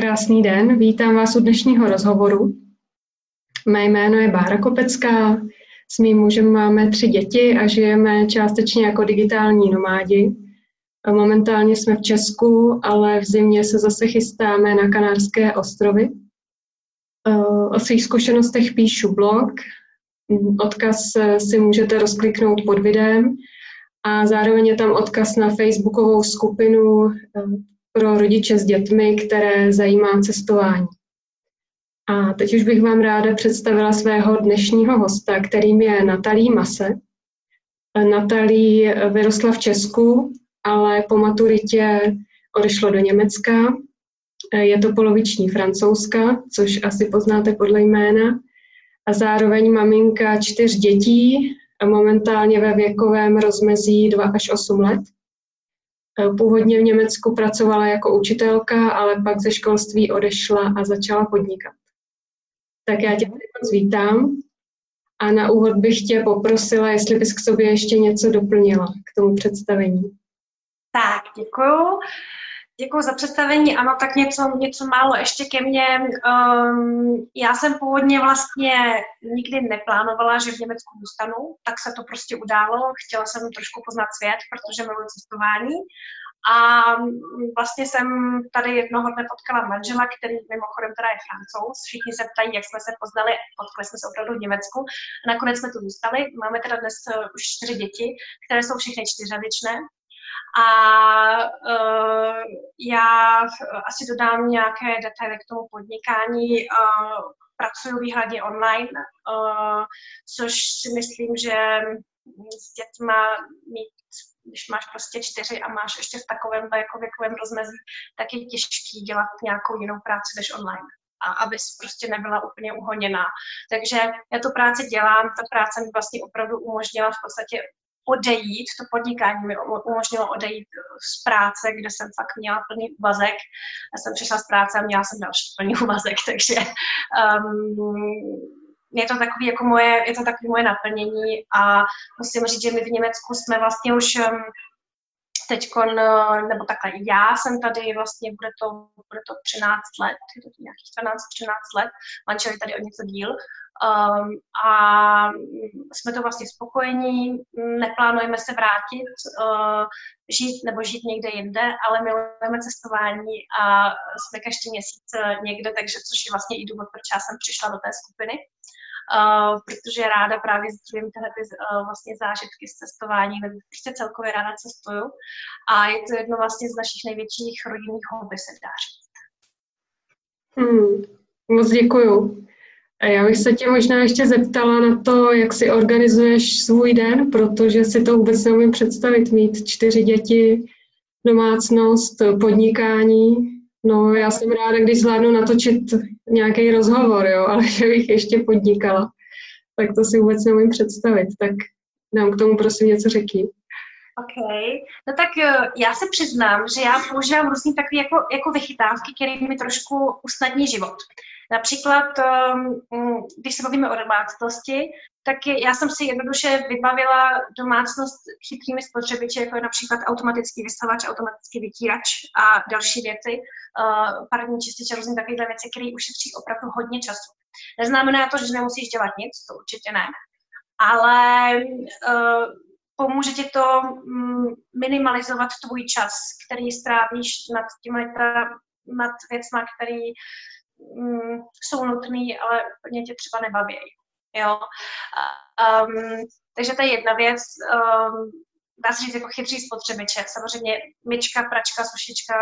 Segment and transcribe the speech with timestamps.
[0.00, 2.52] Krásný den, vítám vás u dnešního rozhovoru.
[3.68, 5.42] Mé jméno je Bára Kopecká,
[5.90, 10.36] s mým mužem máme tři děti a žijeme částečně jako digitální nomádi.
[11.10, 16.08] Momentálně jsme v Česku, ale v zimě se zase chystáme na Kanárské ostrovy.
[17.70, 19.52] O svých zkušenostech píšu blog,
[20.60, 21.02] odkaz
[21.38, 23.36] si můžete rozkliknout pod videem
[24.06, 27.10] a zároveň je tam odkaz na facebookovou skupinu
[27.92, 30.86] pro rodiče s dětmi, které zajímá cestování.
[32.08, 36.88] A teď už bych vám ráda představila svého dnešního hosta, kterým je Natalí Mase.
[38.10, 40.32] Natalí vyrostla v Česku,
[40.64, 42.16] ale po maturitě
[42.56, 43.52] odešlo do Německa.
[44.52, 48.40] Je to poloviční francouzska, což asi poznáte podle jména.
[49.06, 55.00] A zároveň maminka čtyř dětí, momentálně ve věkovém rozmezí 2 až 8 let.
[56.38, 61.72] Původně v Německu pracovala jako učitelka, ale pak ze školství odešla a začala podnikat.
[62.84, 64.36] Tak já tě tady moc vítám
[65.18, 69.34] a na úvod bych tě poprosila, jestli bys k sobě ještě něco doplnila k tomu
[69.34, 70.02] představení.
[70.92, 71.98] Tak, děkuju.
[72.80, 73.76] Děkuji za představení.
[73.76, 75.86] Ano, tak něco, něco málo ještě ke mně.
[76.00, 78.74] Um, já jsem původně vlastně
[79.36, 82.78] nikdy neplánovala, že v Německu zůstanu, tak se to prostě událo.
[83.02, 85.78] Chtěla jsem trošku poznat svět, protože miluji cestování.
[86.54, 86.56] A
[87.56, 88.08] vlastně jsem
[88.56, 91.78] tady jednoho dne potkala manžela, který mimochodem teda je francouz.
[91.86, 94.78] Všichni se ptají, jak jsme se poznali, potkali jsme se opravdu v Německu.
[95.22, 96.18] A nakonec jsme tu zůstali.
[96.42, 98.06] Máme teda dnes uh, už čtyři děti,
[98.44, 99.74] které jsou všechny čtyřavěčné.
[100.58, 100.68] A
[101.44, 102.42] uh,
[102.78, 103.40] já
[103.88, 106.50] asi dodám nějaké detaily k tomu podnikání.
[106.68, 108.90] Uh, pracuji výhradně online,
[109.34, 109.84] uh,
[110.36, 111.80] což si myslím, že
[112.62, 113.36] s dětma
[113.72, 113.98] mít
[114.48, 117.78] když máš prostě čtyři a máš ještě v takovém jako věkovém rozmezí,
[118.18, 120.88] tak je těžký dělat nějakou jinou práci než online
[121.26, 123.24] a abys prostě nebyla úplně uhoněná.
[123.72, 123.98] Takže
[124.32, 127.56] já tu práci dělám, ta práce mi vlastně opravdu umožnila v podstatě
[128.14, 129.54] odejít, to podnikání mi
[129.90, 130.68] umožnilo odejít
[131.10, 133.36] z práce, kde jsem fakt měla plný úvazek.
[133.92, 136.56] Já jsem přišla z práce a měla jsem další plný úvazek, takže
[137.20, 137.58] um,
[138.92, 141.30] je to takový jako moje, je to takový moje naplnění
[141.60, 141.84] a
[142.18, 144.38] musím říct, že my v Německu jsme vlastně už um,
[145.48, 145.62] teď,
[146.50, 148.66] nebo takhle, já jsem tady vlastně, bude to,
[149.08, 150.90] bude to 13 let, je to nějakých
[151.76, 151.90] 12-13 let,
[152.28, 153.30] manžel je tady o něco díl,
[153.86, 154.72] Um, a
[155.92, 157.38] jsme to vlastně spokojení,
[157.84, 159.08] neplánujeme se vrátit,
[159.44, 159.84] uh,
[160.38, 163.62] žít nebo žít někde jinde, ale milujeme cestování a
[164.22, 167.66] jsme každý měsíc uh, někde, takže což je vlastně i důvod, proč já jsem přišla
[167.68, 168.34] do té skupiny.
[168.38, 168.87] Uh,
[169.66, 174.52] protože ráda právě sdílím tyhle ty, uh, vlastně zážitky z cestování, nebo prostě celkově ráda
[174.62, 175.04] cestuju.
[175.72, 179.14] A je to jedno vlastně z našich největších rodinných hobby, se dá říct.
[180.58, 180.92] Hmm,
[181.56, 182.44] moc děkuju.
[183.00, 187.30] A já bych se tě možná ještě zeptala na to, jak si organizuješ svůj den,
[187.30, 190.64] protože si to vůbec neumím představit, mít čtyři děti,
[191.26, 193.58] domácnost, podnikání.
[193.84, 195.82] No, já jsem ráda, když zvládnu natočit
[196.30, 199.10] nějaký rozhovor, jo, ale že bych ještě podnikala,
[199.76, 201.28] tak to si vůbec neumím představit.
[201.38, 201.50] Tak
[202.14, 203.44] nám k tomu prosím něco řekni.
[204.18, 204.36] OK.
[205.08, 209.48] No tak eh, já se přiznám, že já používám různý takové jako, jako vychytávky, které
[209.48, 210.96] mi trošku usnadní život.
[211.50, 214.78] Například, ehm, mm, když se bavíme o domácnosti,
[215.28, 221.60] tak já jsem si jednoduše vybavila domácnost chytrými spotřebiči, jako je například automatický vysavač, automatický
[221.60, 222.06] vytírač
[222.42, 227.30] a další věci, uh, parní čističe, různé takovéhle věci, které ušetří opravdu hodně času.
[227.80, 230.06] Neznamená to, že nemusíš dělat nic, to určitě ne,
[230.92, 231.08] ale
[231.56, 232.44] uh,
[232.96, 234.46] pomůže ti to mm,
[234.84, 236.12] minimalizovat tvůj čas,
[236.44, 238.04] který strávíš nad těmi
[239.00, 240.00] nad věcmi, který
[240.78, 243.76] mm, jsou nutný, ale úplně tě třeba nebaví.
[244.34, 244.60] Jo?
[245.66, 247.42] Um, takže to je jedna věc.
[247.74, 248.30] Um,
[248.84, 250.24] dá se říct jako chytří spotřebiče.
[250.26, 250.78] Samozřejmě
[251.08, 252.34] myčka, pračka, sušička,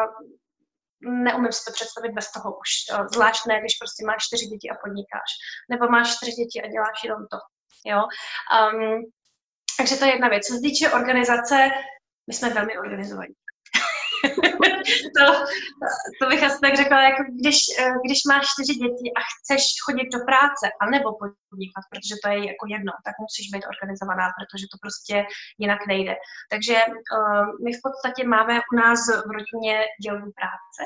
[1.01, 2.71] neumím si to představit bez toho už.
[3.13, 5.31] Zvlášť ne, když prostě máš čtyři děti a podnikáš.
[5.71, 7.39] Nebo máš čtyři děti a děláš jenom to.
[7.91, 8.01] Jo?
[8.57, 9.03] Um,
[9.79, 10.47] takže to je jedna věc.
[10.47, 11.57] Co se týče organizace,
[12.27, 13.35] my jsme velmi organizovaní.
[15.17, 15.25] To,
[16.21, 20.09] to bych asi tak řekla, jako když, eh, když máš čtyři děti a chceš chodit
[20.15, 24.77] do práce anebo podnikat, protože to je jako jedno, tak musíš být organizovaná, protože to
[24.85, 25.17] prostě
[25.63, 26.15] jinak nejde.
[26.53, 29.75] Takže uh, my v podstatě máme u nás v rodině
[30.05, 30.81] dělbu práce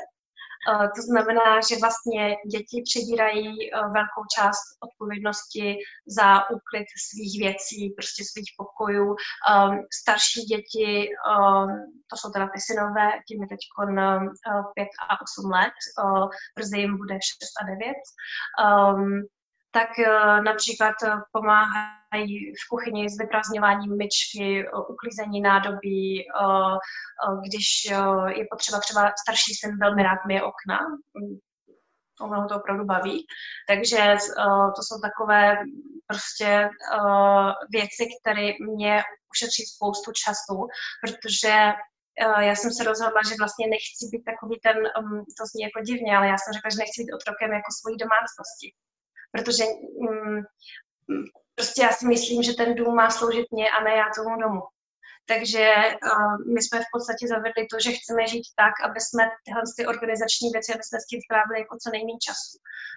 [0.95, 5.77] to znamená, že vlastně děti přebírají uh, velkou část odpovědnosti
[6.17, 9.07] za úklid svých věcí, prostě svých pokojů.
[9.09, 11.69] Um, starší děti, um,
[12.09, 15.77] to jsou teda ty synové, tím je teď uh, 5 a 8 let,
[16.55, 17.21] brzy jim bude 6
[17.61, 17.95] a 9.
[19.73, 20.95] Tak uh, například
[21.31, 26.25] pomáhají v kuchyni s vyprázdňováním myčky, uklízení nádobí,
[27.47, 27.67] když
[28.37, 30.79] je potřeba třeba starší syn velmi rád myje okna,
[32.21, 33.25] ono to opravdu baví.
[33.67, 34.15] Takže
[34.75, 35.57] to jsou takové
[36.07, 36.69] prostě
[37.69, 39.03] věci, které mě
[39.33, 40.67] ušetří spoustu času,
[41.01, 41.53] protože
[42.39, 46.17] já jsem se rozhodla, že vlastně nechci být takový ten, um, to zní jako divně,
[46.17, 48.67] ale já jsem řekla, že nechci být otrokem jako svojí domácnosti.
[49.31, 49.63] Protože
[49.95, 50.43] um,
[51.55, 54.61] prostě já si myslím, že ten dům má sloužit mě a ne já tomu domu.
[55.25, 55.65] Takže
[56.05, 59.87] uh, my jsme v podstatě zavedli to, že chceme žít tak, aby jsme tyhle ty
[59.87, 62.55] organizační věci, aby jsme s tím strávili jako co nejméně času.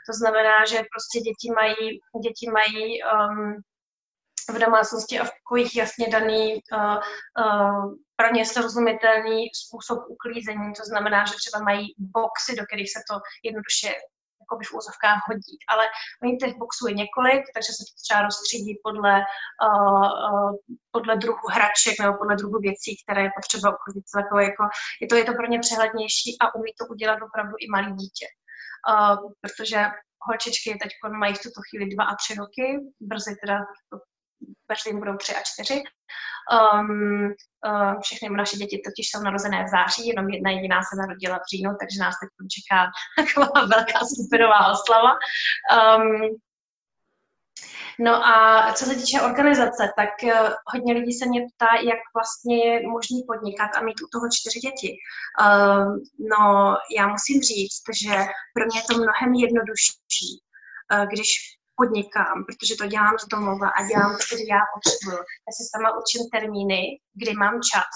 [0.08, 1.84] To znamená, že prostě děti mají,
[2.24, 3.62] děti mají um,
[4.54, 6.98] v domácnosti a v pokojích jasně daný uh,
[7.44, 10.72] uh, pro ně srozumitelný způsob uklízení.
[10.72, 13.14] To znamená, že třeba mají boxy, do kterých se to
[13.44, 13.88] jednoduše
[14.44, 15.54] jako v úzovkách hodí.
[15.72, 15.84] Ale
[16.22, 19.14] oni těch boxů je několik, takže se to třeba rozstřídí podle,
[19.68, 20.52] uh, uh,
[20.94, 24.04] podle druhu hraček nebo podle druhu věcí, které je potřeba uklidit.
[24.20, 24.64] Jako, jako,
[25.02, 28.26] je, to, je to pro ně přehlednější a umí to udělat opravdu i malý dítě.
[28.90, 29.78] Uh, protože
[30.26, 30.92] holčičky teď
[31.22, 32.66] mají v tuto chvíli dva a tři roky,
[33.00, 33.56] brzy teda
[34.68, 35.82] brzy jim budou tři a čtyři.
[36.52, 37.32] Um,
[37.66, 41.48] uh, všechny naše děti totiž jsou narozené v září, jenom jedna jediná se narodila v
[41.50, 42.78] říjnu, takže nás teď čeká
[43.18, 45.12] taková velká skupinová oslava.
[45.76, 46.36] Um,
[47.98, 52.56] No a co se týče organizace, tak uh, hodně lidí se mě ptá, jak vlastně
[52.66, 54.96] je možný podnikat a mít u toho čtyři děti.
[56.32, 58.14] No, já musím říct, že
[58.54, 60.30] pro mě je to mnohem jednodušší,
[60.92, 61.28] uh, když
[61.76, 65.20] podnikám, protože to dělám z domova a dělám to, kdy já potřebuju.
[65.46, 66.80] Já si sama učím termíny,
[67.20, 67.94] kdy mám čas.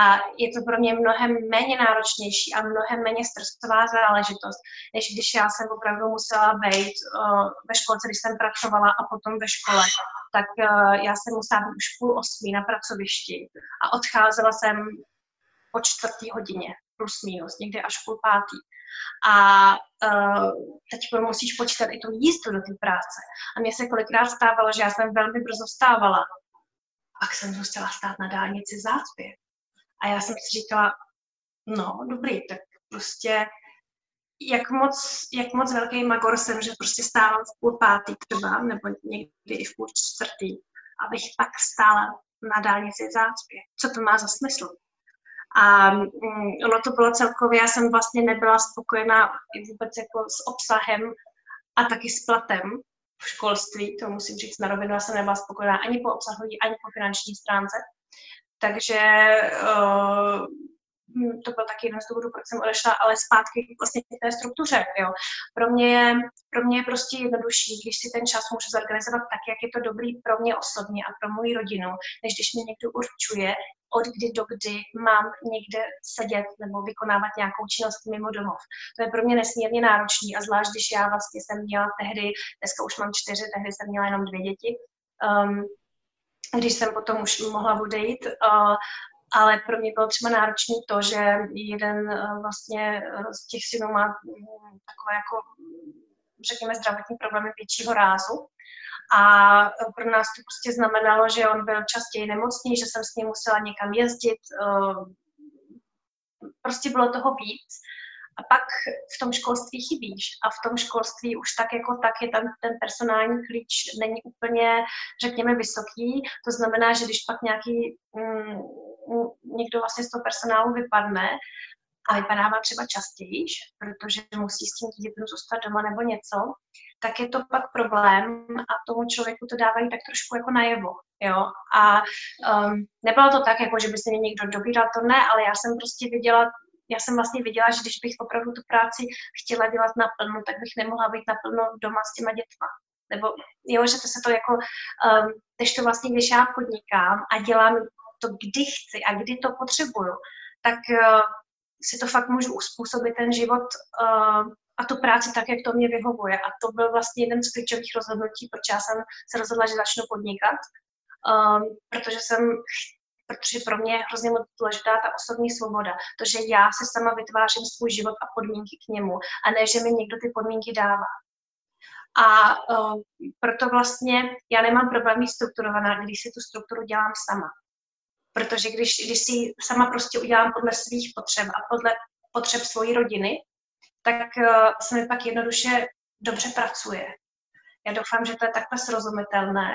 [0.00, 0.02] A
[0.42, 4.58] je to pro mě mnohem méně náročnější a mnohem méně stresová záležitost,
[4.94, 9.32] než když já jsem opravdu musela být uh, ve školce, když jsem pracovala a potom
[9.42, 9.84] ve škole.
[10.36, 13.36] Tak uh, já jsem musela být už půl osmí na pracovišti
[13.82, 14.76] a odcházela jsem
[15.72, 18.58] po čtvrtý hodině, plus minus, někdy až půl pátý.
[19.28, 20.52] A uh,
[20.90, 23.20] teď musíš počítat i tu jízdu do té práce.
[23.56, 26.24] A mně se kolikrát stávalo, že já jsem velmi brzo vstávala.
[27.20, 29.26] Pak jsem musela stát na dálnici zácpě.
[30.02, 30.92] A já jsem si říkala,
[31.66, 32.58] no dobrý, tak
[32.88, 33.46] prostě
[34.40, 38.88] jak moc, jak moc velký magor jsem, že prostě stávám v půl pátý třeba, nebo
[39.04, 40.56] někdy i v půl čtvrtý,
[41.06, 42.06] abych pak stála
[42.54, 43.58] na dálnici v zácpě.
[43.76, 44.68] Co to má za smysl?
[45.56, 46.06] A um,
[46.66, 49.30] ono to bylo celkově, já jsem vlastně nebyla spokojená
[49.68, 51.12] vůbec jako s obsahem
[51.76, 52.80] a taky s platem
[53.22, 56.74] v školství, to musím říct na rovinu, já jsem nebyla spokojená ani po obsahu, ani
[56.74, 57.76] po finanční stránce.
[58.58, 59.00] Takže
[59.62, 60.46] uh,
[61.44, 64.78] to byl taky jeden z důvodů, proč jsem odešla, ale zpátky vlastně k té struktuře.
[65.00, 65.08] Jo.
[65.56, 66.06] Pro, mě je,
[66.52, 69.80] pro mě je prostě jednodušší, když si ten čas můžu zorganizovat tak, jak je to
[69.88, 71.90] dobrý pro mě osobně a pro moji rodinu,
[72.22, 73.50] než když mi někdo určuje,
[73.98, 74.74] od kdy do kdy
[75.08, 75.24] mám
[75.54, 75.80] někde
[76.16, 78.60] sedět nebo vykonávat nějakou činnost mimo domov.
[78.96, 82.24] To je pro mě nesmírně náročný a zvlášť, když já vlastně jsem měla tehdy,
[82.60, 84.70] dneska už mám čtyři, tehdy jsem měla jenom dvě děti,
[85.28, 85.54] um,
[86.58, 88.76] když jsem potom už mohla odejít, uh,
[89.36, 91.20] ale pro mě bylo třeba náročné to, že
[91.54, 95.36] jeden uh, vlastně uh, z těch synů má um, takové jako,
[96.50, 98.48] řekněme, zdravotní problémy většího rázu
[99.12, 99.20] a
[99.96, 103.58] pro nás to prostě znamenalo, že on byl častěji nemocný, že jsem s ním musela
[103.58, 104.40] někam jezdit.
[104.62, 104.94] Eh,
[106.62, 107.70] prostě bylo toho víc.
[108.38, 108.66] A pak
[109.14, 110.24] v tom školství chybíš.
[110.44, 114.68] A v tom školství už tak jako tak je tam ten personální klíč není úplně,
[115.24, 116.22] řekněme, vysoký.
[116.44, 118.62] To znamená, že když pak nějaký mm,
[119.58, 121.28] někdo vlastně z toho personálu vypadne,
[122.10, 123.44] a vypadává třeba častěji,
[123.78, 126.36] protože musí s tím dítětem zůstat doma nebo něco,
[127.02, 130.90] tak je to pak problém a tomu člověku to dávají tak trošku jako najevo.
[131.28, 131.40] Jo?
[131.80, 135.40] A um, nebylo to tak, jako že by se mě někdo dobíral, to ne, ale
[135.42, 136.50] já jsem prostě viděla,
[136.92, 139.02] já jsem vlastně viděla, že když bych opravdu tu práci
[139.40, 142.68] chtěla dělat naplno, tak bych nemohla být naplno doma s těma dětma.
[143.12, 143.26] Nebo
[143.74, 145.26] jo, že to se to jako, um,
[145.56, 147.74] když to vlastně, když já podnikám a dělám
[148.22, 150.14] to, kdy chci a kdy to potřebuju,
[150.62, 151.20] tak uh,
[151.88, 153.68] si to fakt můžu uspůsobit ten život
[154.02, 154.42] uh,
[154.80, 156.36] a tu práci tak, jak to mě vyhovuje.
[156.38, 158.96] A to byl vlastně jeden z klíčových rozhodnutí, proč já jsem
[159.30, 160.58] se rozhodla, že začnu podnikat,
[161.32, 162.42] um, protože jsem
[163.26, 165.92] protože pro mě je hrozně moc důležitá ta osobní svoboda.
[166.18, 169.14] To, že já se sama vytvářím svůj život a podmínky k němu
[169.46, 171.10] a ne, že mi někdo ty podmínky dává.
[172.26, 172.26] A
[172.70, 173.02] uh,
[173.40, 177.48] proto vlastně já nemám problém mít strukturovaná, když si tu strukturu dělám sama.
[178.32, 181.90] Protože když, když si sama prostě udělám podle svých potřeb a podle
[182.32, 183.38] potřeb svojí rodiny,
[184.02, 185.86] tak uh, se mi pak jednoduše
[186.20, 187.06] dobře pracuje.
[187.86, 189.72] Já doufám, že to je takhle srozumitelné.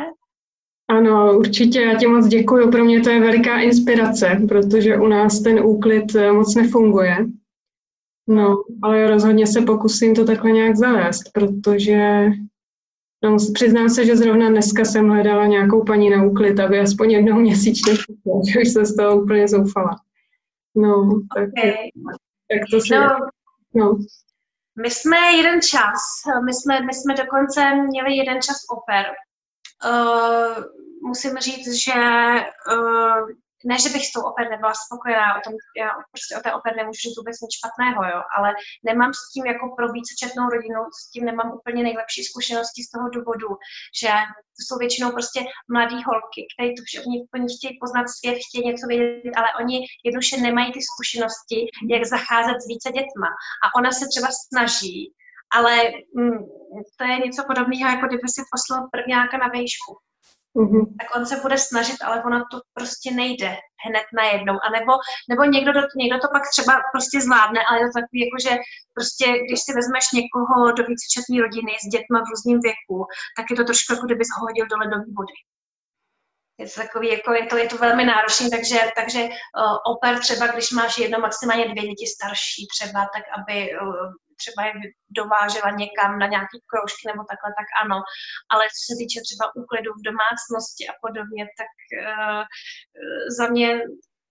[0.89, 2.71] Ano, určitě, já ti moc děkuji.
[2.71, 7.17] Pro mě to je veliká inspirace, protože u nás ten úklid eh, moc nefunguje.
[8.27, 12.25] No, ale rozhodně se pokusím to takhle nějak zavést, protože
[13.23, 17.39] no, přiznám se, že zrovna dneska jsem hledala nějakou paní na úklid, aby aspoň jednou
[17.39, 17.93] měsíčně
[18.53, 19.95] že už se z toho úplně zoufala.
[20.75, 21.73] No, tak, okay.
[22.51, 22.95] tak to si...
[22.95, 23.09] No,
[23.73, 23.99] no.
[24.81, 26.01] My jsme jeden čas,
[26.45, 29.05] my jsme, my jsme dokonce měli jeden čas oper.
[29.85, 30.63] Uh,
[31.01, 31.93] musím říct, že
[32.71, 33.29] uh,
[33.65, 36.75] ne, že bych s tou oper nebyla spokojená, o tom, já prostě o té oper
[36.75, 38.49] nemůžu říct vůbec nic špatného, jo, ale
[38.89, 43.07] nemám s tím jako pro vícečetnou rodinu, s tím nemám úplně nejlepší zkušenosti z toho
[43.09, 43.49] důvodu,
[44.01, 44.11] že
[44.55, 45.39] to jsou většinou prostě
[45.75, 50.35] mladý holky, které to všichni oni chtějí poznat svět, chtějí něco vědět, ale oni jednoduše
[50.47, 51.57] nemají ty zkušenosti,
[51.93, 53.29] jak zacházet s více dětma.
[53.63, 54.97] A ona se třeba snaží,
[55.57, 55.75] ale
[56.15, 56.39] mm,
[56.97, 59.97] to je něco podobného, jako kdyby si poslal prvňáka na vejšku
[60.55, 60.83] mm-hmm.
[60.99, 64.55] tak on se bude snažit, ale ono to prostě nejde hned najednou.
[64.65, 64.93] A nebo,
[65.29, 68.53] nebo někdo, do, někdo to pak třeba prostě zvládne, ale je to takový, jako že
[68.95, 72.97] prostě, když si vezmeš někoho do vícečetní rodiny s dětma v různém věku,
[73.37, 75.37] tak je to trošku jako kdybys ho hodil do ledové vody.
[76.61, 80.47] Je to takový, jako je to, je to velmi náročné, takže, takže uh, oper třeba,
[80.47, 84.73] když máš jedno, maximálně dvě děti starší třeba, tak aby uh, třeba je
[85.19, 87.97] dovážela někam na nějaký kroužky nebo takhle, tak ano.
[88.53, 92.43] Ale co se týče třeba úklidu v domácnosti a podobně, tak uh,
[93.37, 93.69] za mě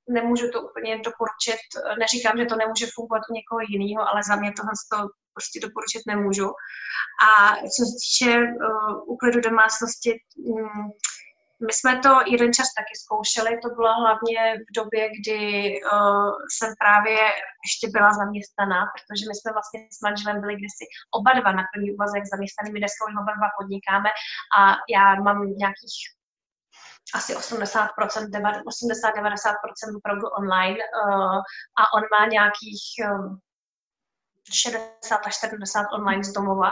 [0.09, 1.63] nemůžu to úplně doporučit.
[1.99, 4.99] Neříkám, že to nemůže fungovat u někoho jiného, ale za mě tohle to
[5.37, 6.49] prostě doporučit nemůžu.
[7.29, 10.11] A co se týče uh, úklidu domácnosti,
[10.47, 10.91] um,
[11.67, 15.41] my jsme to jeden čas taky zkoušeli, to bylo hlavně v době, kdy
[15.81, 17.19] uh, jsem právě
[17.67, 20.85] ještě byla zaměstnaná, protože my jsme vlastně s manželem byli kdysi
[21.19, 24.11] oba dva na plný úvazek zaměstnaný, my dneska oba dva podnikáme
[24.59, 24.61] a
[24.97, 25.97] já mám nějakých
[27.15, 31.39] asi 80%, 80-90% opravdu online uh,
[31.81, 33.41] a on má nějakých um,
[34.53, 36.71] 60 až 70 online z domova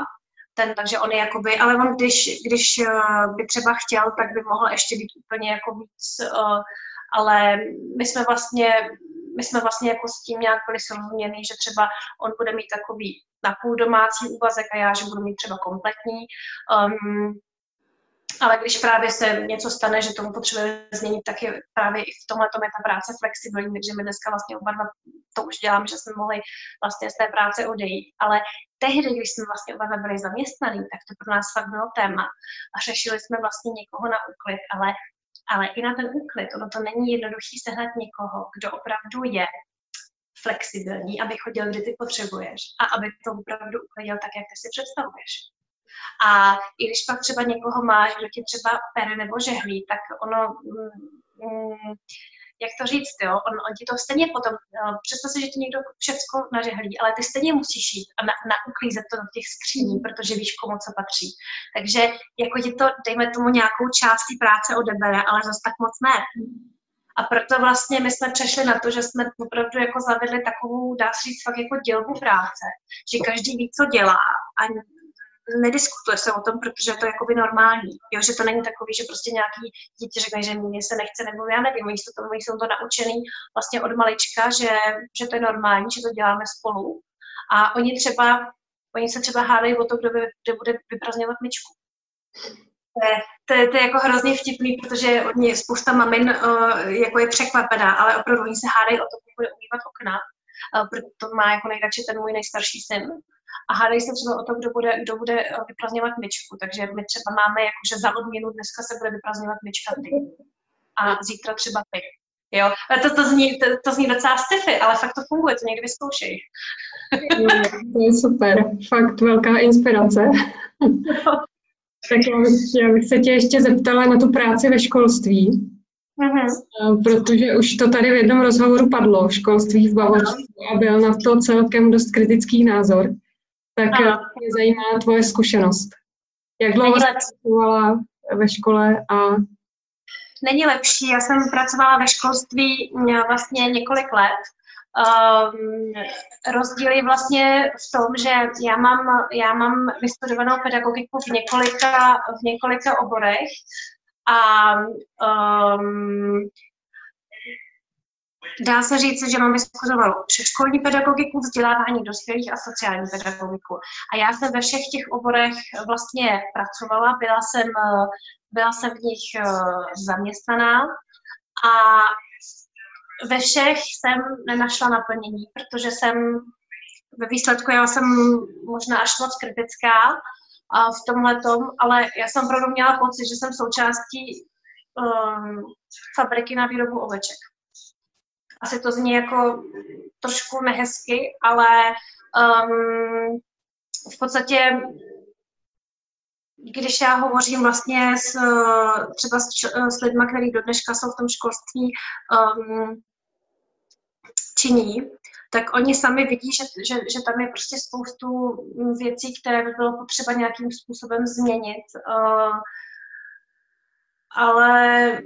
[0.56, 2.14] ten, takže on je jakoby, ale on když,
[2.46, 6.60] když uh, by třeba chtěl, tak by mohl ještě být úplně jako víc, uh,
[7.18, 7.56] ale
[7.98, 8.68] my jsme vlastně
[9.36, 11.88] my jsme vlastně jako s tím nějak byli srozuměný, že třeba
[12.24, 16.20] on bude mít takový napůl domácí úvazek a já, že budu mít třeba kompletní.
[16.76, 17.40] Um,
[18.40, 22.26] ale když právě se něco stane, že tomu potřebuje změnit, tak je právě i v
[22.28, 24.84] tomhle je ta práce flexibilní, takže my dneska vlastně oba dva
[25.36, 26.38] to už děláme, že jsme mohli
[26.82, 28.06] vlastně z té práce odejít.
[28.24, 28.36] Ale
[28.78, 32.24] tehdy, když jsme vlastně oba dva byli zaměstnaní, tak to pro nás fakt bylo téma
[32.74, 34.88] a řešili jsme vlastně někoho na úklid, ale,
[35.52, 39.46] ale i na ten úklid, ono to není jednoduchý sehnat někoho, kdo opravdu je
[40.44, 44.68] flexibilní, aby chodil, kdy ty potřebuješ a aby to opravdu uklidil tak, jak ty si
[44.74, 45.32] představuješ.
[46.26, 50.40] A i když pak třeba někoho máš, kdo ti třeba pere nebo žehlí, tak ono,
[50.48, 50.92] mm,
[51.48, 51.94] mm
[52.64, 55.58] jak to říct, jo, on, on ti to stejně potom, uh, představ si, že ti
[55.64, 59.96] někdo všecko nažehlí, ale ty stejně musíš jít a na, nauklízet to do těch skříní,
[60.04, 61.28] protože víš, komu co patří.
[61.76, 62.00] Takže
[62.44, 66.16] jako ti to, dejme tomu, nějakou část práce odebere, ale zase tak moc ne.
[67.18, 71.08] A proto vlastně my jsme přešli na to, že jsme opravdu jako zavedli takovou, dá
[71.12, 72.66] se říct, fakt jako dělbu práce,
[73.10, 74.18] že každý ví, co dělá
[74.60, 74.62] a
[75.66, 77.92] nediskutuje se o tom, protože je to jakoby normální.
[78.12, 79.64] Jo, že to není takový, že prostě nějaký
[80.00, 82.66] dítě řekne, že mě se nechce, nebo já nevím, oni jsou to, oni jsou to
[82.74, 83.16] naučený
[83.56, 84.72] vlastně od malička, že,
[85.18, 87.00] že to je normální, že to děláme spolu.
[87.56, 88.26] A oni třeba,
[88.96, 91.70] oni se třeba hádají o to, kdo, by, kdo bude vyprazňovat myčku.
[92.96, 93.16] To je,
[93.48, 97.28] to, je, to je jako hrozně vtipný, protože od ní spousta mamin uh, jako je
[97.28, 100.14] překvapená, ale opravdu oni se hádají o to, kdo bude umývat okna.
[100.16, 103.02] Uh, proto to má jako nejradši ten můj nejstarší syn
[103.70, 106.52] a hádají se třeba o to, kdo bude, kdo bude eh, vyprazňovat myčku.
[106.62, 110.10] Takže my třeba máme, jakože za odměnu dneska se bude vyprazňovat myčka ty
[111.00, 112.00] a zítra třeba ty.
[112.58, 112.66] Jo,
[113.02, 116.34] to, to, zní, to, to zní docela sci ale fakt to funguje, to někdy vyzkoušej.
[117.92, 118.54] to je super,
[118.88, 120.20] fakt velká inspirace.
[122.08, 125.70] tak já bych, já bych se tě ještě zeptala na tu práci ve školství.
[126.22, 127.02] Mm-hmm.
[127.04, 130.42] Protože už to tady v jednom rozhovoru padlo, školství v Bavorsku
[130.74, 133.14] a byl na to celkem dost kritický názor
[133.76, 134.20] tak ano.
[134.40, 135.88] mě zajímá tvoje zkušenost.
[136.60, 138.00] Jak dlouho jsi pracovala
[138.36, 139.36] ve škole a
[140.44, 141.08] není lepší.
[141.08, 142.92] Já jsem pracovala ve školství
[143.26, 144.40] vlastně několik let.
[144.96, 145.92] Um,
[146.54, 148.30] rozdíl je vlastně v tom, že
[148.64, 153.48] já mám, já mám vystudovanou pedagogiku v několika, v několika oborech
[154.26, 154.74] a
[155.76, 156.48] um,
[158.60, 163.74] dá se říct, že mám vystudovalou předškolní pedagogiku, vzdělávání dospělých a sociální pedagogiku.
[164.12, 165.54] A já jsem ve všech těch oborech
[165.86, 167.66] vlastně pracovala, byla jsem,
[168.52, 169.42] byla jsem v nich eh,
[170.06, 170.80] zaměstnaná
[171.68, 171.72] a
[173.28, 176.16] ve všech jsem nenašla naplnění, protože jsem
[177.18, 178.04] ve výsledku, já jsem
[178.66, 180.20] možná až moc kritická
[180.74, 184.48] a v tomhle tom, ale já jsem opravdu měla pocit, že jsem součástí
[184.98, 185.62] um,
[186.16, 187.36] fabriky na výrobu oveček.
[188.60, 189.64] Asi to zní jako
[190.20, 191.94] trošku nehezky, ale
[192.36, 193.40] um,
[194.14, 194.80] v podstatě
[196.70, 198.34] když já hovořím vlastně s,
[199.16, 199.46] třeba s,
[199.90, 201.92] s lidmi, kteří do dneška jsou v tom školství
[202.32, 203.02] um,
[204.58, 205.10] činí,
[205.52, 208.28] tak oni sami vidí, že, že, že tam je prostě spoustu
[208.98, 211.84] věcí, které by bylo potřeba nějakým způsobem změnit.
[212.08, 212.58] Uh,
[214.36, 215.22] ale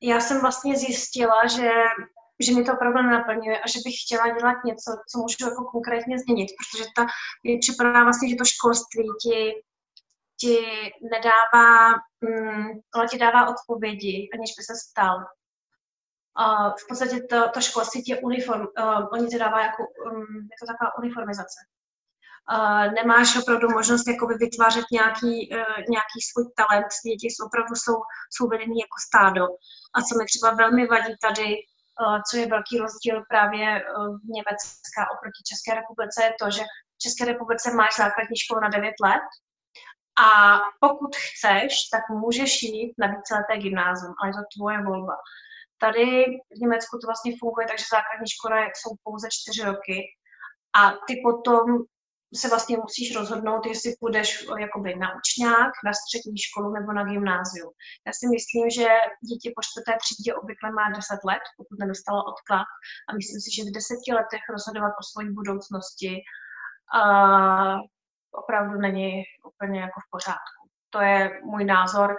[0.00, 1.70] já jsem vlastně zjistila, že,
[2.42, 6.18] že mi to opravdu nenaplňuje a že bych chtěla dělat něco, co můžu jako konkrétně
[6.18, 7.06] změnit, protože ta,
[7.44, 9.52] mi připadá vlastně, že to školství ti,
[10.40, 10.56] ti
[11.14, 11.72] nedává,
[12.20, 15.16] mm, ale ti dává odpovědi, aniž by se stal.
[16.36, 20.56] A v podstatě to, to školství je uniform, uh, oni to dává jako, um, je
[20.60, 21.60] to taková uniformizace.
[22.52, 27.96] Uh, nemáš opravdu možnost jakoby vytvářet nějaký, uh, nějaký svůj talent, děti jsou opravdu jsou,
[28.34, 29.44] jsou vedení jako stádo.
[29.94, 31.71] A co mi třeba velmi vadí tady, uh,
[32.30, 36.62] co je velký rozdíl právě uh, v Německa oproti České republice, je to, že
[36.96, 39.28] v České republice máš základní školu na 9 let
[40.24, 45.16] a pokud chceš, tak můžeš jít na víceleté gymnázium, ale je to tvoje volba.
[45.78, 46.06] Tady
[46.56, 49.96] v Německu to vlastně funguje, takže základní škola jsou pouze čtyři roky
[50.76, 51.64] a ty potom
[52.40, 57.72] se vlastně musíš rozhodnout, jestli půjdeš jakoby na učňák, na střední školu nebo na gymnázium.
[58.06, 58.88] Já si myslím, že
[59.28, 62.68] dítě po čtvrté třídě obvykle má 10 let, pokud nedostalo odklad
[63.08, 66.12] a myslím si, že v deseti letech rozhodovat o své budoucnosti
[66.98, 67.76] uh,
[68.42, 70.62] opravdu není úplně jako v pořádku
[70.92, 72.16] to je můj názor.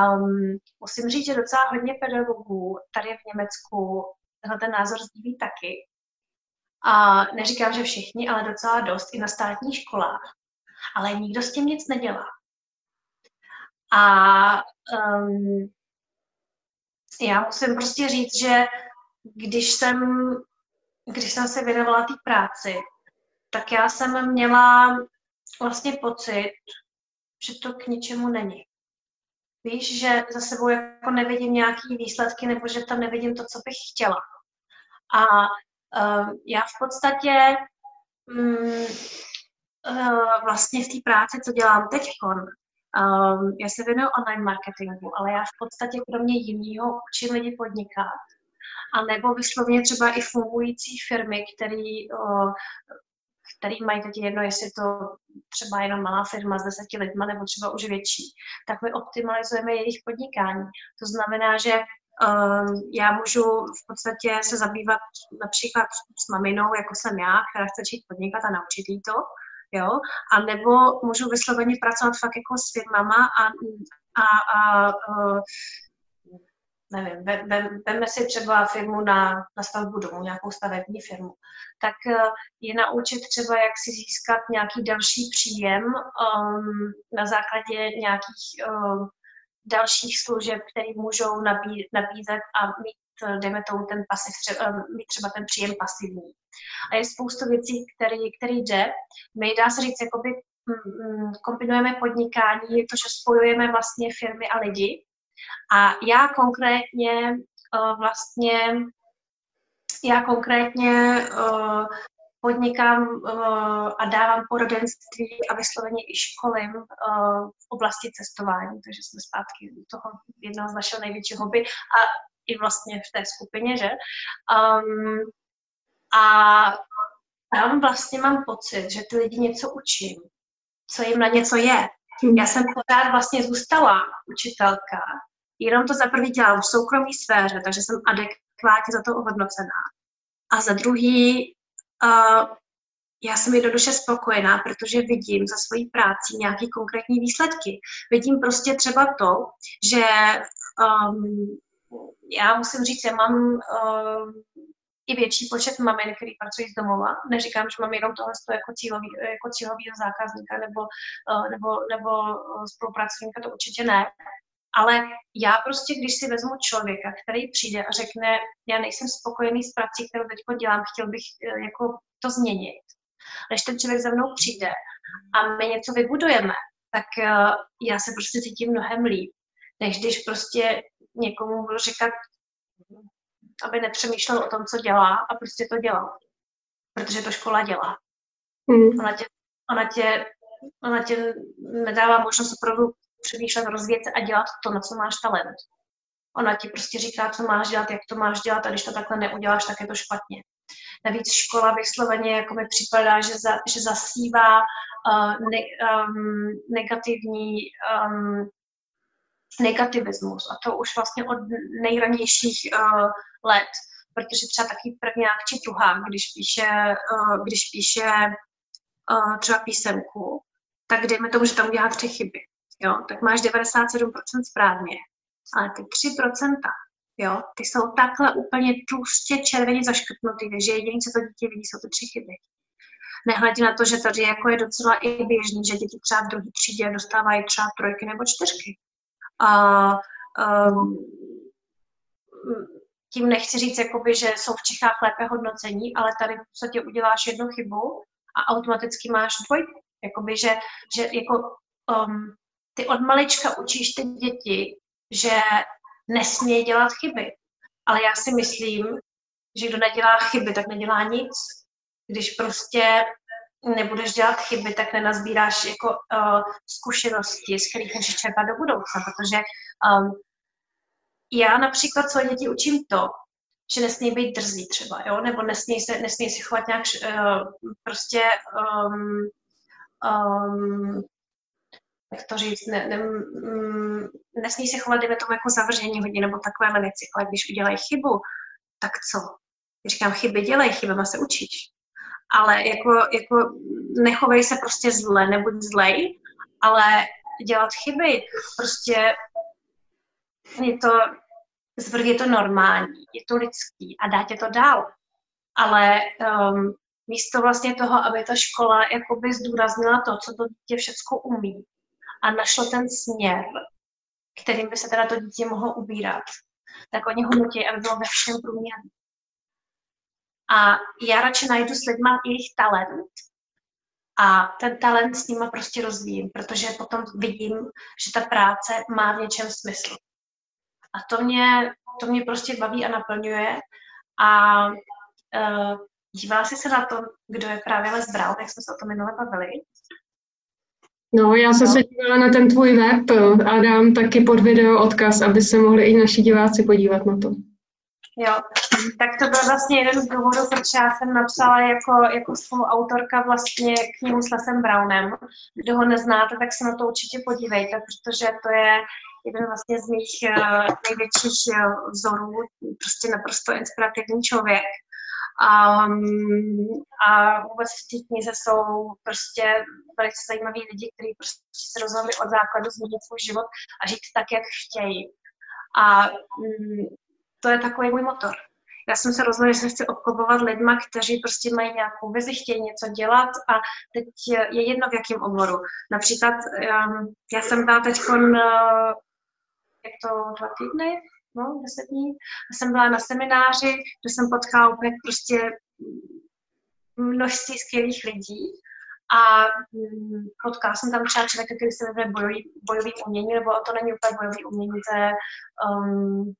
[0.00, 4.04] Um, musím říct, že docela hodně pedagogů tady v Německu
[4.40, 5.72] tenhle ten názor sdílí taky.
[6.84, 10.36] A neříkám, že všichni, ale docela dost i na státních školách.
[10.96, 12.26] Ale nikdo s tím nic nedělá.
[13.92, 14.62] A
[15.16, 15.72] um,
[17.20, 18.64] já musím prostě říct, že
[19.22, 20.30] když jsem,
[21.12, 22.76] když jsem se věnovala té práci,
[23.50, 24.96] tak já jsem měla
[25.60, 26.52] vlastně pocit,
[27.46, 28.64] že to k ničemu není.
[29.64, 33.76] Víš, že za sebou jako nevidím nějaký výsledky nebo že tam nevidím to, co bych
[33.92, 34.16] chtěla.
[35.14, 35.46] A
[36.46, 37.56] já v podstatě
[38.30, 38.86] um,
[39.90, 45.32] uh, vlastně v té práci, co dělám teď, um, já se věnuju online marketingu, ale
[45.32, 48.20] já v podstatě kromě jiného učím lidi podnikat.
[48.94, 52.52] A nebo vyslovně třeba i fungující firmy, které uh,
[53.60, 54.84] který mají teď jedno, jestli to
[55.48, 58.24] třeba jenom malá firma s deseti lidma nebo třeba už větší,
[58.66, 60.64] tak my optimalizujeme jejich podnikání.
[61.00, 61.72] To znamená, že
[62.92, 63.42] já můžu
[63.78, 65.00] v podstatě se zabývat
[65.44, 65.88] například
[66.24, 69.16] s maminou, jako jsem já, která chce začít podnikat a naučit jí to,
[69.72, 69.90] jo,
[70.32, 73.44] a nebo můžu vysloveně pracovat fakt jako s firmama a,
[74.22, 74.88] a, a,
[76.92, 77.24] a nevím,
[77.86, 81.34] veme si třeba firmu na, na stavbu domu, nějakou stavební firmu,
[81.80, 88.48] tak eh, je naučit třeba, jak si získat nějaký další příjem um, na základě nějakých
[88.68, 89.08] um,
[89.64, 95.06] dalších služeb, které můžou nabí, nabízet a mít, eh, dejme tomu, ten pasiv, třeba, mít
[95.06, 96.32] třeba ten příjem pasivní.
[96.92, 98.92] A je spoustu věcí, který, který jde.
[99.40, 100.28] My, dá se říct, jakoby
[100.66, 105.04] mm, kombinujeme podnikání, to, že spojujeme vlastně firmy a lidi,
[105.72, 108.58] a já konkrétně uh, vlastně,
[110.04, 110.92] já konkrétně
[111.32, 111.86] uh,
[112.40, 119.20] podnikám uh, a dávám poradenství a vysloveně i školím uh, v oblasti cestování, takže jsme
[119.28, 120.08] zpátky u toho
[120.40, 121.98] jednoho z našeho největšího hobby a
[122.46, 123.90] i vlastně v té skupině, že?
[124.56, 125.20] Um,
[126.20, 126.24] a
[127.54, 130.16] tam vlastně mám pocit, že ty lidi něco učím,
[130.90, 131.88] co jim na něco je.
[132.36, 135.00] Já jsem pořád vlastně zůstala učitelka,
[135.58, 139.80] jenom to za prvý dělám v soukromé sféře, takže jsem adekvátně za to ohodnocená.
[140.52, 141.54] A za druhý,
[142.04, 142.56] uh,
[143.22, 147.80] já jsem jednoduše spokojená, protože vidím za svojí práci nějaké konkrétní výsledky.
[148.10, 149.30] Vidím prostě třeba to,
[149.92, 150.04] že
[150.86, 151.58] um,
[152.38, 154.32] já musím říct, já mám uh,
[155.06, 157.10] i větší počet mamin, který pracují z domova.
[157.30, 160.80] Neříkám, že mám jenom tohle jako, cílový, jako cílovýho zákazníka nebo,
[161.30, 162.10] uh, nebo, nebo
[162.74, 164.00] spolupracovníka, to určitě ne.
[164.78, 165.02] Ale
[165.34, 170.08] já prostě, když si vezmu člověka, který přijde a řekne, já nejsem spokojený s prací,
[170.08, 171.24] kterou teď dělám, chtěl bych
[171.66, 171.84] jako
[172.22, 172.82] to změnit.
[173.50, 174.70] Než ten člověk za mnou přijde
[175.34, 176.54] a my něco vybudujeme,
[176.92, 177.06] tak
[177.90, 179.32] já se prostě cítím mnohem líp,
[179.80, 180.82] než když prostě
[181.14, 182.12] někomu budu říkat,
[183.64, 186.18] aby nepřemýšlel o tom, co dělá a prostě to dělá.
[186.94, 187.96] Protože to škola dělá.
[188.66, 189.00] Mm.
[189.00, 189.24] Ona, tě,
[189.70, 190.26] ona, tě,
[190.84, 195.56] ona tě nedává možnost opravdu přemýšlet, rozvíjet se a dělat to, na co máš talent.
[196.36, 199.16] Ona ti prostě říká, co máš dělat, jak to máš dělat a když to takhle
[199.16, 200.42] neuděláš, tak je to špatně.
[201.04, 205.58] Navíc škola vysloveně jako mi připadá, že, za, že zasívá uh, ne,
[205.92, 207.56] um, negativní
[208.06, 208.50] um,
[209.60, 211.38] negativismus a to už vlastně od
[211.82, 213.10] nejranějších uh,
[213.44, 213.72] let,
[214.14, 216.68] protože třeba takový prvňák či druhák, když píše,
[217.12, 218.10] uh, když píše
[219.10, 220.42] uh, třeba písemku,
[220.86, 222.40] tak dejme tomu, že tam udělá tři chyby,
[222.80, 224.96] jo, tak máš 97% správně,
[225.56, 226.56] ale ty 3%,
[227.18, 231.78] jo, ty jsou takhle úplně tlustě červeně zaškrtnutý, takže jediné, co to dítě vidí, jsou
[231.82, 232.34] ty tři chyby.
[233.26, 236.50] Nehledě na to, že tady jako je docela i běžný, že děti třeba v druhé
[236.58, 238.78] třídě dostávají třeba trojky nebo čtyřky.
[239.40, 239.50] A
[240.68, 240.96] um,
[243.12, 247.26] tím nechci říct, jakoby, že jsou v Čechách lépe hodnocení, ale tady v podstatě uděláš
[247.26, 248.02] jednu chybu
[248.36, 249.80] a automaticky máš dvojku.
[250.04, 250.50] Jakoby, že,
[250.96, 251.34] že jako,
[252.06, 252.34] um,
[252.74, 254.76] ty od malička učíš ty děti,
[255.10, 255.40] že
[256.08, 257.26] nesmí dělat chyby.
[257.86, 258.86] Ale já si myslím,
[259.56, 261.32] že kdo nedělá chyby, tak nedělá nic.
[262.06, 263.04] Když prostě
[263.76, 269.36] nebudeš dělat chyby, tak nenazbíráš jako uh, zkušenosti, z kterých můžeš čerpat do budoucna, protože
[269.36, 270.20] um,
[271.32, 273.08] já například svoje děti učím to,
[273.74, 275.20] že nesmí být drzí třeba, jo?
[275.20, 277.52] nebo nesmí se, nesmí se chovat nějak uh,
[277.82, 278.22] prostě
[278.86, 279.28] um,
[280.12, 281.02] um,
[282.12, 284.08] jak to říct, ne, ne, mm,
[284.42, 288.20] nesmí se chovat, dejme tomu, jako zavržení hodně nebo takovéhle věci, ale když udělají chybu,
[288.78, 289.18] tak co?
[289.82, 291.70] Když říkám chyby, dělej, chybama se učíš
[292.30, 293.36] ale jako, jako
[294.02, 296.20] nechovej se prostě zle, nebuď zlej,
[296.60, 296.82] ale
[297.46, 298.22] dělat chyby,
[298.56, 299.14] prostě
[300.62, 300.92] je to,
[302.04, 304.86] je to normální, je to lidský a dá tě to dál.
[305.56, 306.74] Ale um,
[307.06, 311.64] místo vlastně toho, aby ta škola jakoby zdůraznila to, co to dítě všechno umí
[312.22, 313.44] a našlo ten směr,
[314.42, 316.22] kterým by se teda to dítě mohlo ubírat,
[316.90, 318.90] tak oni ho nutí, aby bylo ve všem průměrný.
[320.50, 320.78] A
[321.08, 323.10] já radši najdu s lidma jejich talent
[324.20, 327.56] a ten talent s nima prostě rozvíjím, protože potom vidím,
[328.04, 329.96] že ta práce má v něčem smysl.
[330.92, 333.58] A to mě, to mě prostě baví a naplňuje.
[334.20, 335.78] A uh,
[336.12, 338.88] dívá si se na to, kdo je právě Les Brown, jak jsme se o tom
[338.88, 339.50] minule bavili.
[341.12, 341.72] No, já jsem no.
[341.72, 343.10] se dívala na ten tvůj web
[343.46, 347.30] a dám taky pod video odkaz, aby se mohli i naši diváci podívat na to.
[348.18, 348.34] Jo,
[348.98, 353.74] tak to byl vlastně jeden z důvodů, proč já jsem napsala jako, jako spoluautorka vlastně
[353.98, 355.06] knihu s Lesem Brownem.
[355.54, 358.72] Kdo ho neznáte, tak se na to určitě podívejte, protože to je
[359.26, 362.32] jeden vlastně z mých uh, největších uh, vzorů,
[362.82, 364.70] prostě naprosto inspirativní člověk.
[365.40, 366.04] Um,
[367.08, 368.62] a vůbec v té knize jsou
[369.02, 369.44] prostě
[369.98, 373.46] velice zajímaví lidi, kteří prostě se rozhodli od základu změnit svůj život
[373.80, 375.00] a žít tak, jak chtějí.
[375.82, 376.86] A um,
[377.40, 378.34] to je takový můj motor.
[378.88, 382.60] Já jsem se rozhodla, že se chci obklopovat lidma, kteří prostě mají nějakou vizi, chtějí
[382.62, 383.54] něco dělat a
[383.94, 384.06] teď
[384.54, 385.56] je jedno v jakém oboru.
[385.92, 386.34] Například
[387.32, 388.26] já jsem byla teď uh,
[389.84, 391.00] jak to, dva týdny,
[391.34, 392.10] no, deset dní,
[392.50, 395.50] a jsem byla na semináři, kde jsem potkala úplně prostě
[396.96, 398.42] množství skvělých lidí
[399.18, 403.72] a um, potkala jsem tam třeba člověka, který se jmenuje bojový, bojový umění, nebo to
[403.72, 405.10] není úplně bojový umění, to je
[405.66, 406.34] um,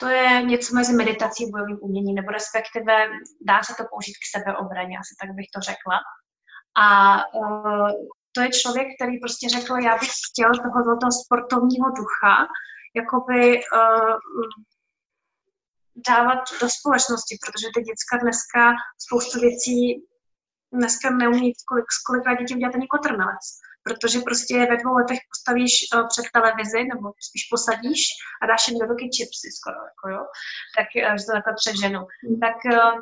[0.00, 2.94] to je něco mezi meditací a bojovým uměním, nebo respektive
[3.40, 5.98] dá se to použít k sebeobraně, asi tak bych to řekla.
[6.84, 6.86] A
[7.34, 7.90] uh,
[8.32, 12.34] to je člověk, který prostě řekl, já bych chtěl tohoto toho sportovního ducha
[12.96, 14.16] jakoby uh,
[16.08, 18.60] dávat do společnosti, protože ty děcka dneska
[18.98, 20.04] spoustu věcí
[20.72, 23.44] dneska neumí, kolik, kolikrát děti udělat ani kotrmelec
[23.88, 28.00] protože prostě ve dvou letech postavíš uh, před televizi, nebo spíš posadíš
[28.42, 30.22] a dáš jim do ruky chipsy skoro, jako jo,
[30.76, 32.00] tak, uh, že to takhle přeženu.
[32.00, 32.40] Mm.
[32.44, 32.96] Tak uh,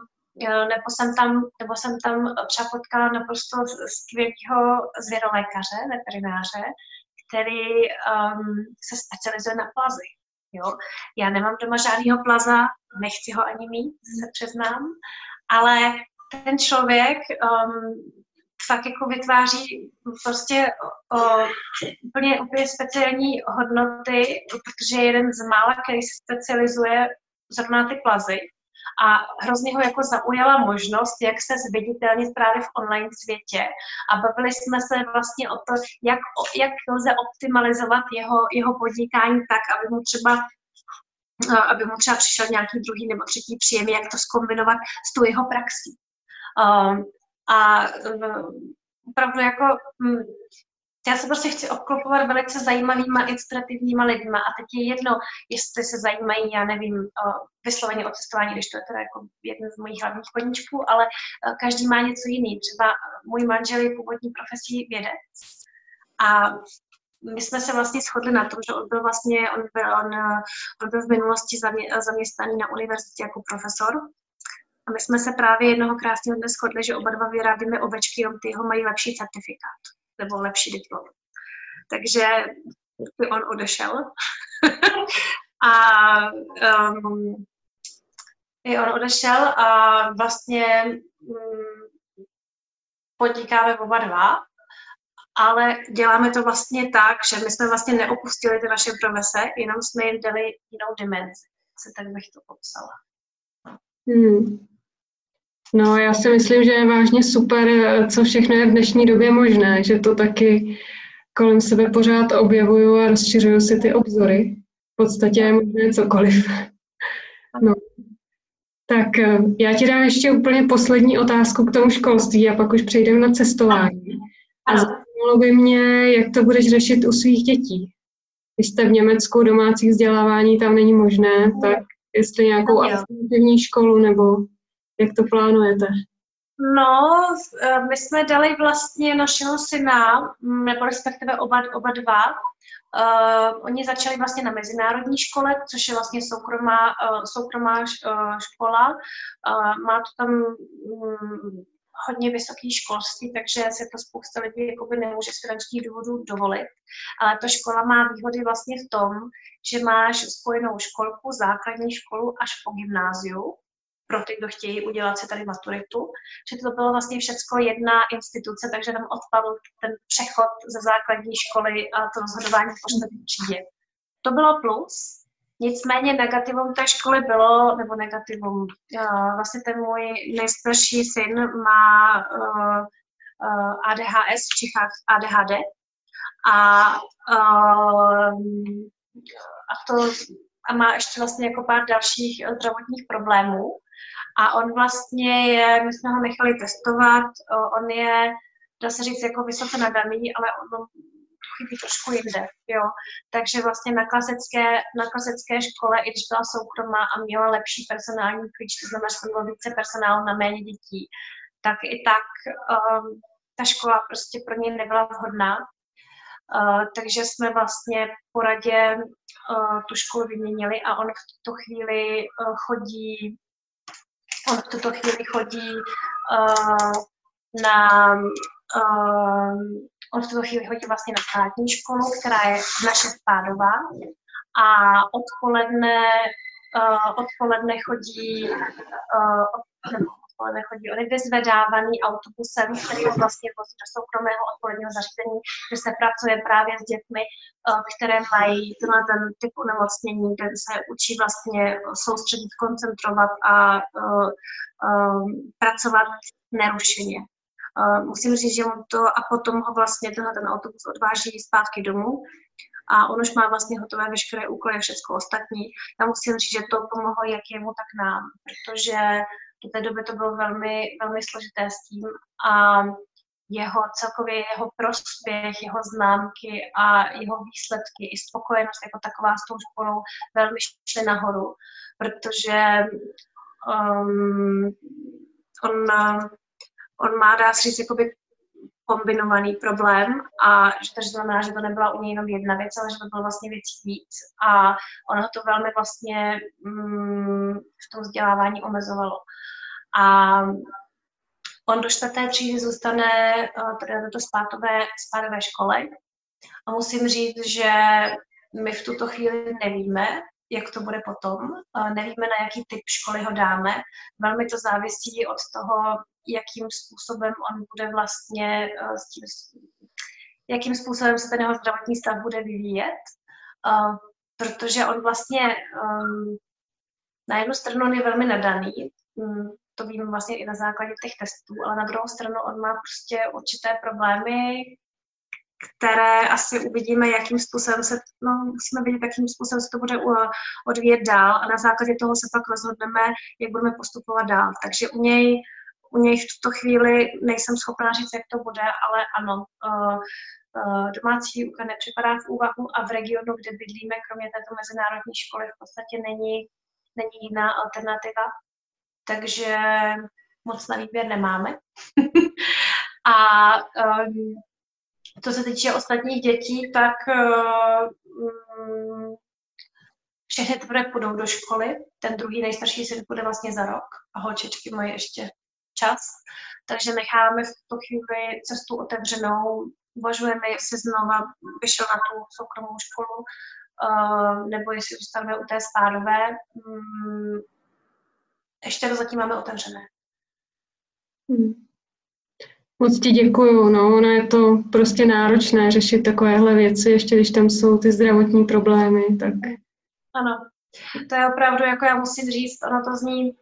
[0.72, 2.16] nebo jsem tam, nebo jsem tam
[2.50, 3.56] třeba potkala naprosto
[3.96, 4.60] skvělého
[5.06, 6.64] zvěrolékaře, veterináře,
[7.28, 8.54] který um,
[8.88, 10.08] se specializuje na plazy.
[10.52, 10.72] Jo?
[11.18, 12.56] Já nemám doma žádného plaza,
[13.00, 14.82] nechci ho ani mít, se přiznám,
[15.50, 15.94] ale
[16.44, 17.94] ten člověk um,
[18.66, 19.92] fakt jako vytváří
[20.24, 20.66] prostě
[21.16, 21.18] o,
[22.02, 27.08] úplně, úplně speciální hodnoty, protože je jeden z mála, který se specializuje
[27.56, 28.38] zrovna na ty plazy.
[29.06, 29.06] A
[29.44, 33.62] hrozně ho jako zaujala možnost, jak se zviditelnit právě v online světě.
[34.10, 35.72] A bavili jsme se vlastně o to,
[36.10, 36.20] jak,
[36.62, 40.32] jak lze optimalizovat jeho, jeho podnikání tak, aby mu třeba
[41.72, 45.44] aby mu třeba přišel nějaký druhý nebo třetí příjem, jak to skombinovat s tou jeho
[45.52, 45.90] praxí.
[46.64, 47.04] Um,
[47.48, 48.74] a um,
[49.08, 49.64] opravdu jako
[50.00, 50.24] um,
[51.06, 54.38] já se prostě chci obklopovat velice zajímavýma, inspirativníma lidma.
[54.38, 55.12] A teď je jedno,
[55.50, 56.94] jestli se zajímají, já nevím,
[57.64, 61.04] vysloveně o cestování, když to je teda jako jeden z mojich hlavních koníčků, ale
[61.60, 62.60] každý má něco jiný.
[62.60, 62.86] Třeba
[63.26, 65.32] můj manžel je původní profesí vědec.
[66.26, 66.28] A
[67.34, 70.10] my jsme se vlastně shodli na tom, že on byl vlastně, on byl, on,
[70.82, 71.56] on byl v minulosti
[72.06, 73.92] zaměstnaný na univerzitě jako profesor.
[74.86, 78.38] A my jsme se právě jednoho krásného dne shodli, že oba dva vyrábíme ovečky, jenom
[78.42, 79.82] ty jeho mají lepší certifikát
[80.18, 81.04] nebo lepší diplom.
[81.90, 82.26] Takže
[83.30, 83.92] on odešel.
[85.62, 86.30] a
[86.90, 87.46] um,
[88.64, 90.84] i on odešel a vlastně
[91.20, 91.88] um,
[93.16, 94.36] podnikáme oba dva,
[95.38, 100.04] ale děláme to vlastně tak, že my jsme vlastně neopustili ty naše profese, jenom jsme
[100.04, 101.48] jim dali jinou dimenzi.
[101.78, 102.92] Se tak bych to popsala.
[104.08, 104.66] Hmm.
[105.74, 107.68] No, já si myslím, že je vážně super,
[108.10, 110.78] co všechno je v dnešní době možné, že to taky
[111.34, 114.56] kolem sebe pořád objevuju a rozšiřuju si ty obzory.
[114.92, 116.48] V podstatě je možné cokoliv.
[117.62, 117.74] No.
[118.86, 122.82] Tak eh, já ti dám ještě úplně poslední otázku k tomu školství a pak už
[122.82, 124.04] přejdeme na cestování.
[124.68, 127.90] A zajímalo by mě, jak to budeš řešit u svých dětí.
[128.56, 131.78] Když jste v Německu, domácí vzdělávání tam není možné, tak
[132.16, 134.36] jestli nějakou alternativní školu nebo
[135.00, 135.86] jak to plánujete?
[136.76, 137.20] No,
[137.62, 142.24] eh, my jsme dali vlastně našeho syna, mm, nebo respektive oba, oba dva.
[142.96, 147.84] Uh, oni začali vlastně na mezinárodní škole, což je vlastně soukromá, uh, soukromá uh,
[148.38, 148.88] škola.
[148.88, 151.64] Uh, má to tam um,
[152.08, 156.68] hodně vysoké školství, takže se to spousta lidí jakoby nemůže z finančních důvodů dovolit.
[157.20, 159.12] Ale ta škola má výhody vlastně v tom,
[159.70, 163.42] že máš spojenou školku, základní školu až po gymnáziu,
[164.06, 166.00] pro ty, kdo chtějí udělat si tady maturitu,
[166.48, 171.90] že to bylo vlastně všechno jedna instituce, takže nám odpadl ten přechod ze základní školy
[171.90, 173.58] a to rozhodování po čtvrtý třídě.
[174.22, 174.94] To bylo plus,
[175.60, 178.66] nicméně negativum té školy bylo, nebo negativum,
[179.34, 180.02] vlastně ten můj
[180.36, 181.34] nejstarší syn
[181.68, 182.86] má uh,
[183.46, 185.52] uh, ADHS, v Čechách ADHD
[186.52, 186.94] a,
[187.32, 188.40] uh,
[189.72, 189.94] a to
[190.68, 193.78] a má ještě vlastně jako pár dalších zdravotních problémů.
[194.38, 197.30] A on vlastně je, my jsme ho nechali testovat,
[197.78, 198.34] on je,
[198.82, 200.86] dá se říct, jako vysoce nadaný, ale on
[201.56, 202.42] chybí trošku jinde,
[202.74, 202.84] jo.
[203.30, 204.66] Takže vlastně na klasické,
[205.00, 209.20] na klasické škole, i když byla soukromá a měla lepší personální klíč, to znamená, že
[209.20, 211.00] tam bylo více personálu na méně dětí,
[211.66, 212.26] tak i tak
[212.74, 213.20] um,
[213.56, 215.54] ta škola prostě pro něj nebyla vhodná.
[216.60, 222.02] Uh, takže jsme vlastně po radě uh, tu školu vyměnili a on v tuto chvíli
[222.22, 223.36] uh, chodí
[224.50, 225.74] On v tuto chvíli chodí
[226.38, 226.92] uh,
[227.62, 228.14] na
[228.76, 229.52] uh,
[230.14, 232.56] on v tuto chvíli chodí vlastně na státní školu, která je
[232.86, 233.74] naše spádová
[234.64, 234.66] a
[235.18, 236.02] odpoledne,
[236.76, 240.84] uh, odpoledne chodí uh, od, odpoledne chodí.
[240.90, 246.34] On je vyzvedávaný autobusem, který je vlastně vozí do soukromého odpoledního zařízení, kde se pracuje
[246.48, 251.62] právě s dětmi, eh, které mají tenhle ten typ onemocnění, kde se učí vlastně
[252.04, 254.28] soustředit, koncentrovat a uh,
[254.86, 255.24] uh,
[255.62, 256.08] pracovat
[256.62, 257.18] nerušeně.
[257.80, 261.82] Uh, musím říct, že on to a potom ho vlastně tenhle ten autobus odváží zpátky
[261.90, 262.10] domů
[262.94, 265.62] a on už má vlastně hotové veškeré úkoly a všechno ostatní.
[266.00, 268.98] Já musím říct, že to pomohlo jak jemu, tak nám, protože
[269.64, 272.02] do té doby to bylo velmi, velmi složité s tím
[272.50, 272.82] a
[273.48, 279.56] jeho celkově jeho prospěch, jeho známky a jeho výsledky i spokojenost jako taková s tou
[279.66, 280.02] školou
[280.34, 280.58] velmi
[280.90, 281.54] šly nahoru,
[281.98, 282.84] protože
[283.72, 284.64] um,
[285.64, 285.74] on,
[287.00, 288.14] on má, dá se říct, jakoby
[288.86, 292.90] kombinovaný problém a že to znamená, že to nebyla u něj jenom jedna věc, ale
[292.90, 294.14] že to bylo vlastně věcí víc
[294.48, 294.76] a
[295.10, 299.18] ono to velmi vlastně mm, v tom vzdělávání omezovalo.
[299.98, 300.42] A
[301.68, 305.88] on do čtvrté třídy zůstane uh, tady na to spátové, spátové škole
[306.66, 307.72] a musím říct, že
[308.62, 311.38] my v tuto chvíli nevíme, jak to bude potom.
[311.94, 313.82] Nevíme, na jaký typ školy ho dáme.
[314.18, 318.68] Velmi to závisí od toho, jakým způsobem on bude vlastně
[319.12, 319.24] tím,
[320.48, 323.02] jakým způsobem se ten jeho zdravotní stav bude vyvíjet.
[324.36, 325.40] Protože on vlastně
[325.82, 326.36] um,
[327.28, 328.72] na jednu stranu on je velmi nadaný,
[329.16, 332.72] mm, to vím vlastně i na základě těch testů, ale na druhou stranu on má
[332.74, 334.54] prostě určité problémy,
[335.64, 339.96] které asi uvidíme, jakým způsobem se, no, musíme vidět, jakým způsobem se to bude
[340.66, 343.04] odvíjet dál a na základě toho se pak rozhodneme,
[343.40, 344.50] jak budeme postupovat dál.
[344.62, 345.42] Takže u něj,
[345.90, 349.34] u něj v tuto chvíli nejsem schopná říct, jak to bude, ale ano,
[349.68, 349.98] uh,
[350.58, 355.44] uh, domácí výuka nepřipadá v úvahu a v regionu, kde bydlíme, kromě této mezinárodní školy,
[355.48, 356.34] v podstatě není,
[357.00, 358.24] není jiná alternativa.
[359.10, 359.50] Takže
[360.44, 361.50] moc na výběr nemáme.
[363.14, 363.16] a
[363.56, 364.34] um,
[365.22, 369.16] co se týče ostatních dětí, tak um,
[370.26, 371.76] všechny teprve půjdou do školy.
[371.98, 375.30] Ten druhý nejstarší syn půjde vlastně za rok a holčičky mají ještě
[375.74, 376.00] čas.
[376.66, 379.70] Takže necháme v tuto chvíli cestu otevřenou.
[379.94, 381.20] Uvažujeme, jestli znova
[381.62, 386.20] vyšel na tu soukromou školu, uh, nebo jestli zůstaneme u té spádové.
[386.54, 387.42] Um,
[388.64, 389.80] ještě to zatím máme otevřené.
[391.28, 391.66] Hmm.
[392.78, 397.50] Moc ti děkuju, no, ono je to prostě náročné řešit takovéhle věci, ještě když tam
[397.50, 399.34] jsou ty zdravotní problémy, tak...
[400.14, 400.36] Ano,
[401.08, 403.32] to je opravdu, jako já musím říct, ono to zní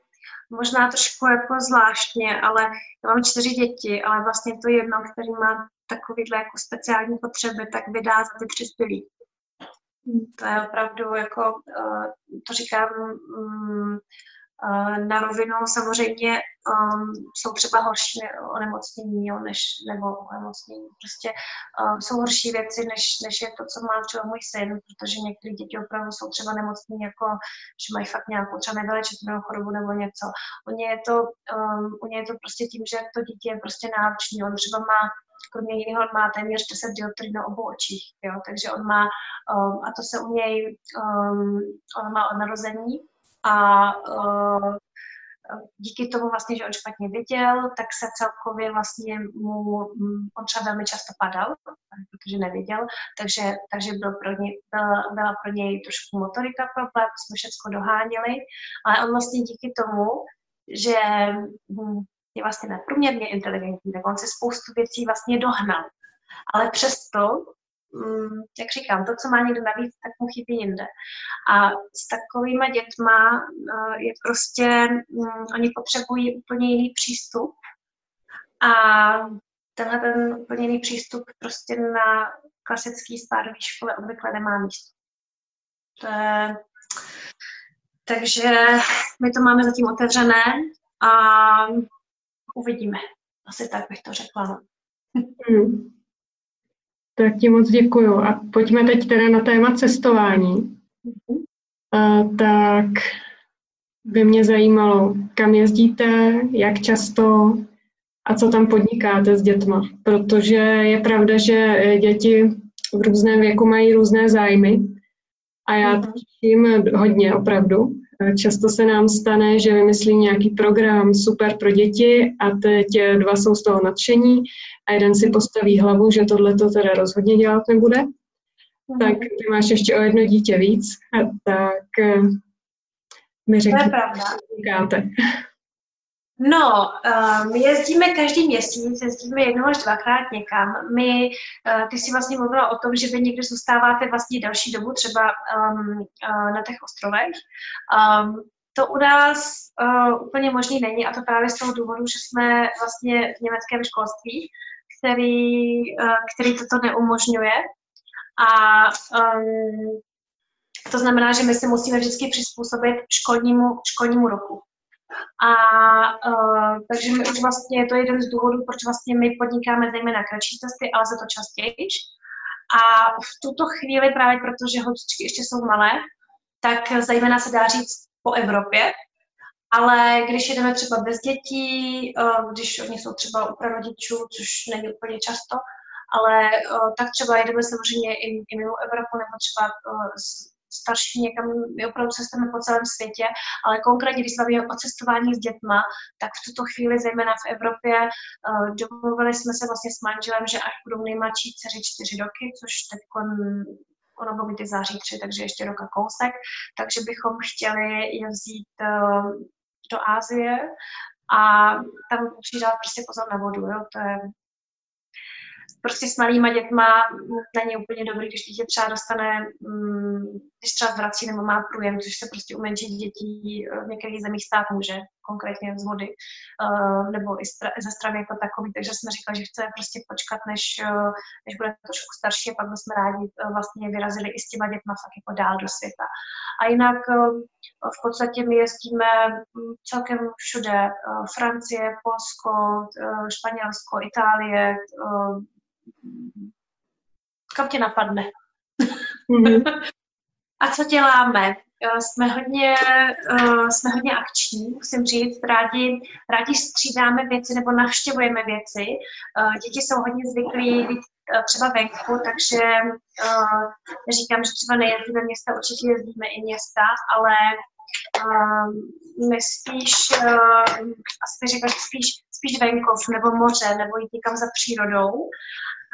[0.51, 2.63] možná trošku jako zvláštně, ale
[3.05, 7.89] já mám čtyři děti, ale vlastně to jedno, který má takovýhle jako speciální potřeby, tak
[7.89, 9.09] vydá za ty tři zbylí.
[10.39, 11.43] To je opravdu jako,
[11.81, 12.07] eh,
[12.47, 12.89] to říkám,
[13.39, 13.99] mm,
[15.11, 16.33] na rovinu samozřejmě
[16.73, 18.19] um, jsou třeba horší
[18.57, 19.59] onemocnění jo, než,
[19.91, 20.89] nebo onemocnění.
[21.03, 21.29] Prostě
[21.81, 25.53] um, jsou horší věci, než, než je to, co má třeba můj syn, protože některé
[25.61, 27.27] děti opravdu jsou třeba nemocní, jako
[27.83, 30.25] že mají fakt nějakou třeba nevylečitelnou chorobu nebo něco.
[30.69, 31.15] U něj je to,
[31.57, 34.37] um, u něj je to prostě tím, že to dítě je prostě náročný.
[34.43, 35.01] On třeba má
[35.53, 38.35] kromě jiného má téměř 10 dioptrí na obou očích, jo?
[38.47, 39.03] takže on má,
[39.55, 40.55] um, a to se u něj,
[41.03, 41.59] um,
[42.01, 42.95] on má od narození,
[43.45, 43.55] a
[44.09, 44.77] uh,
[45.79, 50.65] díky tomu vlastně, že on špatně viděl, tak se celkově vlastně mu, mm, on třeba
[50.65, 51.55] velmi často padal,
[52.11, 52.81] protože neviděl,
[53.19, 58.35] takže, takže byl pro něj, byl, byla pro něj trošku motorika problém, jsme všechno doháněli,
[58.87, 60.07] ale on vlastně díky tomu,
[60.87, 60.99] že
[61.77, 62.01] hm,
[62.35, 65.85] je vlastně neprůměrně inteligentní, tak on si spoustu věcí vlastně dohnal.
[66.55, 67.64] Ale přesto Mm,
[68.59, 70.87] jak říkám, to, co má někdo navíc, tak mu chybí jinde.
[71.51, 77.55] A s takovými dětma eh, je prostě, mm, oni potřebují úplně jiný přístup
[78.61, 78.73] a
[79.75, 84.95] tenhle ten úplně jiný přístup prostě na klasický spádový škole obvykle nemá místo.
[86.01, 86.57] To je,
[88.05, 88.51] takže
[89.23, 90.45] my to máme zatím otevřené
[91.01, 91.11] a
[92.55, 92.99] uvidíme.
[93.47, 94.61] Asi tak bych to řekla.
[95.49, 96.04] Hmm.
[97.15, 98.15] Tak ti moc děkuju.
[98.15, 100.77] A pojďme teď teda na téma cestování.
[101.93, 102.87] A, tak
[104.05, 107.57] by mě zajímalo, kam jezdíte, jak často
[108.27, 109.83] a co tam podnikáte s dětma.
[110.03, 112.51] Protože je pravda, že děti
[112.95, 114.81] v různém věku mají různé zájmy
[115.69, 117.95] a já to těším hodně opravdu.
[118.39, 122.87] Často se nám stane, že vymyslí nějaký program super pro děti a teď
[123.19, 124.43] dva jsou z toho nadšení
[124.89, 128.99] a jeden si postaví hlavu, že tohle to teda rozhodně dělat nebude, mm.
[128.99, 132.23] tak ty máš ještě o jedno dítě víc, a tak eh,
[133.47, 133.81] mi řekni,
[134.59, 135.09] říkáte.
[136.39, 140.95] No, uh, my jezdíme každý měsíc, jezdíme jednou až dvakrát někam.
[140.95, 144.93] My, uh, ty jsi vlastně mluvila o tom, že vy někdy zůstáváte vlastně další dobu
[144.93, 147.35] třeba um, uh, na těch ostrovech.
[147.97, 148.43] Um,
[148.73, 152.69] to u nás uh, úplně možný není a to právě z toho důvodu, že jsme
[152.81, 154.51] vlastně v německém školství
[155.05, 157.57] který, eh, který toto neumožňuje.
[158.49, 158.49] A
[158.85, 160.01] um,
[160.91, 164.63] to znamená, že my se musíme vždycky přizpůsobit školnímu, školnímu roku.
[165.49, 165.53] A
[166.29, 170.21] uh, takže my už vlastně, to je jeden z důvodů, proč vlastně my podnikáme zejména
[170.31, 171.89] kratší cesty, ale za to častěji.
[172.79, 172.83] A
[173.29, 175.91] v tuto chvíli právě protože holčičky ještě jsou malé,
[176.61, 178.93] tak zejména se dá říct po Evropě,
[179.77, 181.69] ale když jedeme třeba bez dětí,
[182.19, 182.23] eh,
[182.53, 185.57] když oni jsou třeba u prarodičů, což není úplně často,
[186.17, 190.17] ale eh, tak třeba jedeme samozřejmě i, i mimo Evropu nebo třeba eh,
[190.81, 191.47] starší někam,
[191.77, 193.27] my opravdu cestujeme po celém světě,
[193.67, 195.79] ale konkrétně, když se o cestování s dětma,
[196.23, 197.95] tak v tuto chvíli, zejména v Evropě,
[198.81, 203.01] domluvili jsme se vlastně s manželem, že až budou nejmladší dceři čtyři roky, což teď
[204.23, 206.33] ono bylo být září tři, takže ještě roka kousek,
[206.79, 207.89] takže bychom chtěli
[208.21, 208.73] je vzít
[209.91, 210.59] do Ázie
[211.37, 211.75] a
[212.11, 213.85] tam musí dát prostě pozor na vodu, jo?
[213.93, 214.19] to je
[215.87, 216.89] prostě s malýma dětma
[217.59, 219.29] není úplně dobrý, když dítě třeba dostane,
[219.61, 220.23] mm,
[220.59, 223.35] když třeba vrací nebo má průjem, což se prostě u menších dětí
[223.85, 224.97] v některých zemích stát může,
[225.31, 227.45] konkrétně z vody, uh, nebo i
[227.87, 231.11] ze stravy jako takový, takže jsme říkali, že chceme prostě počkat, než, uh,
[231.47, 233.25] než bude trošku starší a pak bychom rádi
[233.57, 236.07] vlastně vyrazili i s těma dětma fakt jako dál do světa.
[236.61, 236.99] A jinak
[237.97, 240.79] v podstatě my jezdíme mm, celkem všude,
[241.37, 242.53] Francie, Polsko,
[243.37, 244.65] Španělsko, Itálie,
[247.57, 248.25] kam tě napadne?
[249.31, 249.83] Mm-hmm.
[250.61, 251.57] A co děláme?
[251.85, 252.75] Eh, jsme hodně,
[253.31, 256.01] uh, jsme hodně akční, musím říct, rádi,
[256.35, 258.85] rádi střídáme věci nebo navštěvujeme věci.
[259.39, 262.63] Uh, děti jsou hodně zvyklí být uh, třeba venku, takže
[263.29, 263.65] uh,
[264.19, 267.35] říkám, že třeba nejezdíme města, určitě jezdíme i města, ale
[268.25, 268.67] uh,
[269.31, 270.65] my spíš, uh,
[271.25, 272.07] asi řekla, že spíš,
[272.39, 275.13] spíš venkov nebo moře, nebo jít někam za přírodou.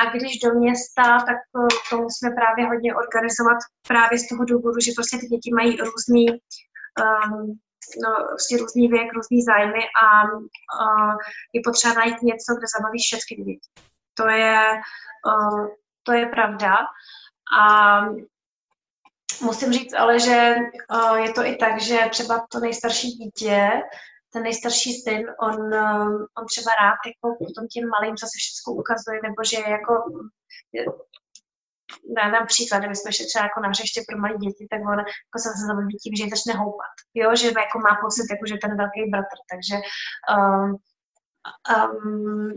[0.01, 4.79] A když do města, tak to, to musíme právě hodně organizovat právě z toho důvodu,
[4.81, 7.37] že prostě ty děti mají různý, um,
[8.05, 11.15] no, prostě různý věk, různý zájmy a uh,
[11.55, 13.69] je potřeba najít něco, kde zabaví všechny děti.
[14.19, 14.61] To je,
[15.27, 15.67] uh,
[16.03, 16.73] to je pravda.
[17.61, 18.01] A
[19.43, 20.55] musím říct ale, že
[20.91, 23.70] uh, je to i tak, že třeba to nejstarší dítě
[24.33, 29.20] ten nejstarší syn, on, um, on třeba rád jako potom těm malým zase všechno ukazuje,
[29.22, 29.93] nebo že jako
[32.16, 35.39] dá nám příklad, kdyby jsme třeba jako na hřeště pro malé děti, tak on jako
[35.39, 36.95] se zabaví tím, že začne houpat.
[37.14, 39.39] Jo, že jako má pocit, jako, že ten velký bratr.
[39.53, 39.76] Takže
[40.35, 40.70] um,
[41.74, 42.53] um,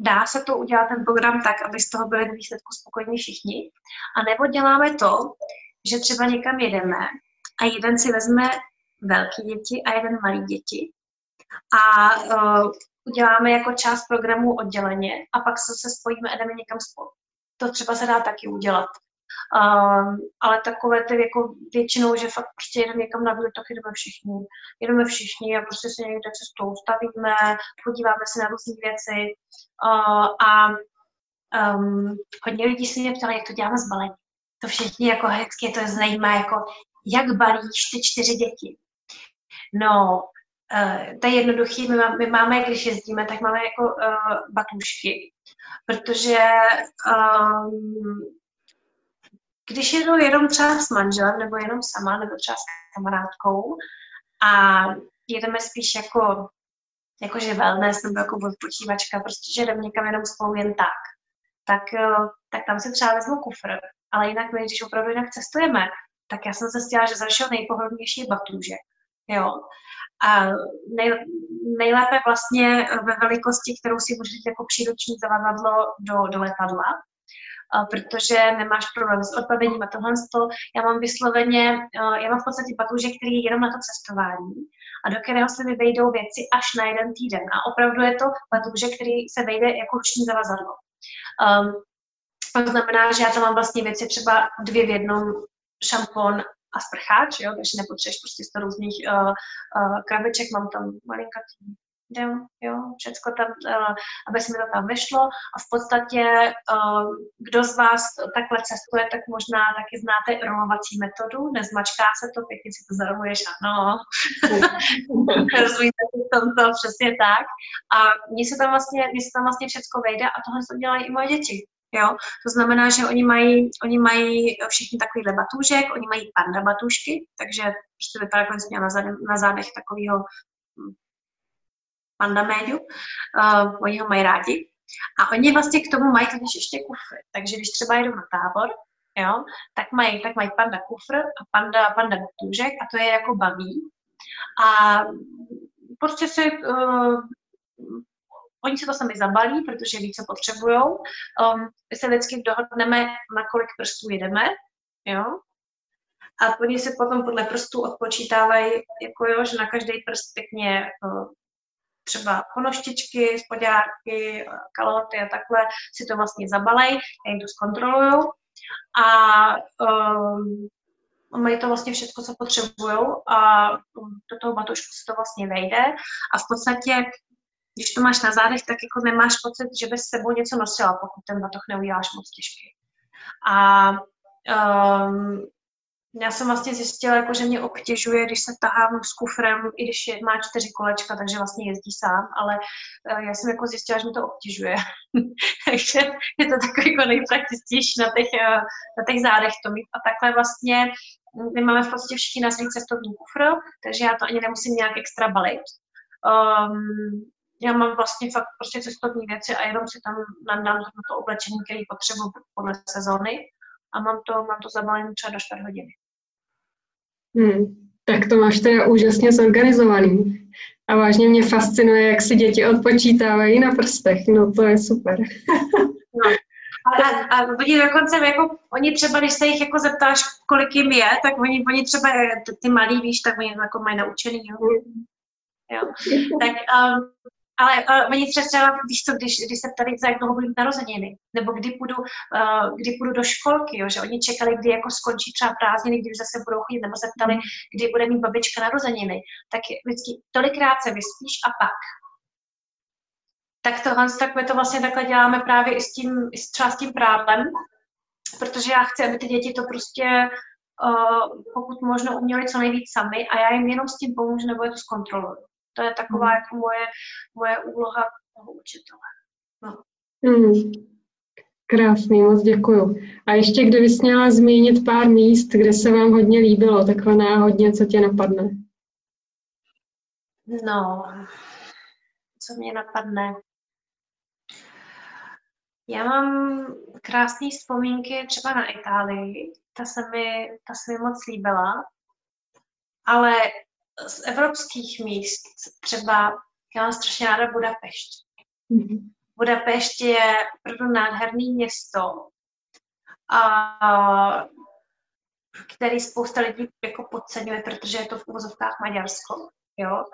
[0.00, 3.70] dá se to udělat ten program tak, aby z toho byli výsledku spokojení všichni.
[4.16, 5.32] A nebo děláme to,
[5.88, 6.96] že třeba někam jedeme
[7.60, 8.50] a jeden si vezme
[9.00, 10.92] velké děti a jeden malý děti.
[11.72, 12.72] A uh,
[13.04, 17.10] uděláme jako část programu odděleně a pak se, spojíme a jdeme někam spolu.
[17.56, 18.88] To třeba se dá taky udělat.
[19.62, 23.92] Um, ale takové ty jako většinou, že fakt prostě jedeme někam na výlet, tak jdeme
[23.94, 24.46] všichni.
[24.80, 27.36] Jedeme všichni a prostě se někde cestou stavíme,
[27.84, 29.18] podíváme se na různé věci.
[29.84, 30.50] Uh, a
[31.74, 34.14] um, hodně lidí se mě ptali, jak to děláme s balení.
[34.58, 36.56] To všichni jako hezky to zajímá, jako
[37.06, 38.76] jak balíš ty čtyři děti.
[39.74, 40.22] No,
[40.72, 41.88] uh, to je jednoduchý.
[41.88, 45.32] My, má, my máme, když jezdíme, tak máme jako uh, batušky,
[45.86, 46.38] protože
[47.06, 48.38] um,
[49.70, 53.76] když jedu jenom třeba s manželem, nebo jenom sama, nebo třeba s kamarádkou
[54.42, 54.84] a
[55.28, 56.48] jedeme spíš jako
[57.22, 61.00] jakože wellness nebo jako odpočívačka, prostě, že jdeme někam jenom spolu jen tak,
[61.64, 61.82] tak,
[62.48, 63.68] tak tam si třeba vezmu kufr.
[64.12, 65.82] Ale jinak my, když opravdu jinak cestujeme,
[66.30, 68.82] tak já jsem se zjistila, že zašel nejpohodlnější batůžek.
[69.28, 69.46] Jo.
[70.28, 70.44] A
[70.96, 71.10] nej,
[71.78, 72.68] nejlépe vlastně
[73.06, 75.74] ve velikosti, kterou si můžete jako příruční zavadadlo
[76.08, 76.88] do, do letadla,
[77.90, 80.12] protože nemáš problém s odbavením a tohle.
[80.76, 81.64] Já mám vysloveně,
[82.22, 84.54] já mám v podstatě batůžek, který je jenom na to cestování
[85.04, 87.44] a do kterého se mi vejdou věci až na jeden týden.
[87.54, 90.72] A opravdu je to batůžek, který se vejde jako ruční zavazadlo.
[91.46, 91.66] Um,
[92.52, 95.22] to znamená, že já tam mám vlastně věci třeba dvě v jednom,
[95.84, 96.34] šampon
[96.76, 99.32] a sprcháč, jo, takže nepotřebuješ prostě sto různých uh,
[99.78, 101.64] uh, krabiček, mám tam malinkatý
[102.16, 102.30] jo,
[102.66, 103.94] jo, všecko tam, uh,
[104.28, 105.22] aby se mi to tam vyšlo
[105.54, 106.24] a v podstatě
[106.74, 107.04] uh,
[107.46, 108.02] kdo z vás
[108.36, 113.40] takhle cestuje, tak možná taky znáte rolovací metodu, nezmačká se to, pěkně si to zaroluješ,
[113.58, 113.76] ano,
[115.62, 117.44] rozumíte si v tomto přesně tak.
[117.96, 117.98] A
[118.32, 121.14] mně se tam vlastně, mně se tam vlastně všecko vejde a tohle to dělají i
[121.16, 121.56] moje děti.
[121.92, 122.08] Jo?
[122.46, 127.62] To znamená, že oni mají, oni mají všichni takovýhle batůžek, oni mají panda batušky, takže
[127.62, 130.18] prostě vypadá, jako jsem na, zádech, na zádech takového
[130.78, 130.94] hm,
[132.16, 132.78] panda médiu.
[132.78, 134.68] Uh, oni ho mají rádi.
[135.20, 137.16] A oni vlastně k tomu mají totiž ještě kufr.
[137.32, 138.68] Takže když třeba jedou na tábor,
[139.18, 143.34] jo, tak mají, tak mají panda kufr a panda, panda batůžek a to je jako
[143.36, 143.90] baví.
[144.64, 145.00] A
[145.98, 147.20] prostě si uh,
[148.64, 150.76] Oni si to sami zabalí, protože ví, co potřebují.
[150.76, 153.06] Um, my se vždycky dohodneme,
[153.36, 154.44] na kolik prstů jedeme,
[155.04, 155.24] jo.
[156.42, 161.28] A oni si potom podle prstů odpočítávají, jako jo, že na každý prst pěkně uh,
[162.04, 165.60] třeba konoštičky, spodárky, kalhoty a takhle
[165.96, 168.32] si to vlastně zabalej, já jim to zkontroluju
[169.04, 169.06] a
[169.86, 170.68] um,
[171.42, 172.98] mají to vlastně všechno, co potřebují
[173.28, 173.70] a
[174.30, 175.82] do toho batošku se to vlastně vejde
[176.34, 177.10] a v podstatě
[177.78, 181.22] když to máš na zádech, tak jako nemáš pocit, že bys sebou něco nosila, pokud
[181.28, 182.66] ten batoh neuděláš moc těžký.
[183.50, 183.92] A
[184.48, 185.46] Um,
[186.22, 190.06] já jsem vlastně zjistila, jako, že mě obtěžuje, když se tahám s kufrem, i když
[190.08, 194.06] je, má čtyři kolečka, takže vlastně jezdí sám, ale uh, já jsem jako zjistila, že
[194.06, 194.76] mi to obtěžuje.
[195.66, 195.98] takže
[196.38, 198.60] je to takový jako nejpraktičtější na těch, uh,
[198.98, 199.88] na těch zádech to mít.
[199.96, 200.78] A takhle vlastně
[201.54, 203.42] my máme v podstatě všichni na svých cestovní kufr,
[203.84, 205.66] takže já to ani nemusím nějak extra balit.
[206.32, 207.30] Um,
[207.62, 210.14] já mám vlastně fakt prostě cestovní věci a jenom si tam
[210.48, 213.32] nadám to oblečení, které potřebuji podle sezóny
[213.94, 215.92] a mám to, mám to zabalené třeba do 4 hodiny.
[217.36, 220.48] Hmm, tak to máš teda úžasně zorganizovaný.
[220.88, 224.18] A vážně mě fascinuje, jak si děti odpočítávají na prstech.
[224.28, 225.18] No to je super.
[226.24, 226.30] no.
[226.86, 230.92] A, a, a oni dokonce, jako, oni třeba, když se jich jako zeptáš, kolik jim
[230.92, 232.08] je, tak oni, oni třeba,
[232.46, 234.56] ty, ty malí, víš, tak oni jako mají naučený, jo.
[234.60, 235.04] Hmm.
[235.70, 235.80] jo.
[236.40, 237.10] Tak um,
[237.60, 241.08] ale uh, oni třeba, víš co, když, když se ptali, za jak dlouho budou narozeniny,
[241.36, 245.32] nebo kdy půjdu, uh, kdy půjdu do školky, jo, že oni čekali, kdy jako skončí
[245.32, 247.34] třeba prázdniny, kdy už zase budou chodit, nebo se ptali,
[247.74, 249.18] kdy bude mít babička narozeniny,
[249.52, 251.78] tak vždycky tolikrát se vyspíš a pak.
[253.66, 256.78] Tak tohle, tak my to vlastně takhle děláme právě i s tím, i třeba s
[256.78, 257.42] tím právem,
[258.38, 260.04] protože já chci, aby ty děti to prostě
[260.84, 264.64] uh, pokud možno uměli co nejvíc sami a já jim jenom s tím pomůžu nebo
[264.64, 265.48] je to zkontroluji.
[265.78, 266.32] To je taková mm.
[266.32, 266.86] jako moje,
[267.34, 268.04] moje úloha
[268.36, 269.00] toho učitele.
[269.62, 269.82] No.
[270.22, 270.72] Mm.
[271.66, 272.96] Krásný, moc děkuju.
[273.26, 277.84] A ještě kdybys měla zmínit pár míst, kde se vám hodně líbilo, takhle náhodně, co
[277.84, 278.50] tě napadne?
[280.64, 281.04] No,
[282.38, 283.34] co mě napadne?
[285.88, 286.66] Já mám
[287.02, 291.84] krásné vzpomínky třeba na Itálii, ta se mi, ta se mi moc líbila,
[293.06, 293.34] ale
[294.06, 295.42] z evropských míst
[295.80, 296.38] třeba
[296.76, 298.24] já mám strašně ráda Budapešť.
[298.70, 298.98] Mm-hmm.
[299.36, 302.28] Budapešť je opravdu nádherný město,
[303.30, 304.48] a,
[305.74, 309.48] který spousta lidí jako podceňuje, protože je to v uvozovkách Maďarsko.
[309.76, 310.04] Jo?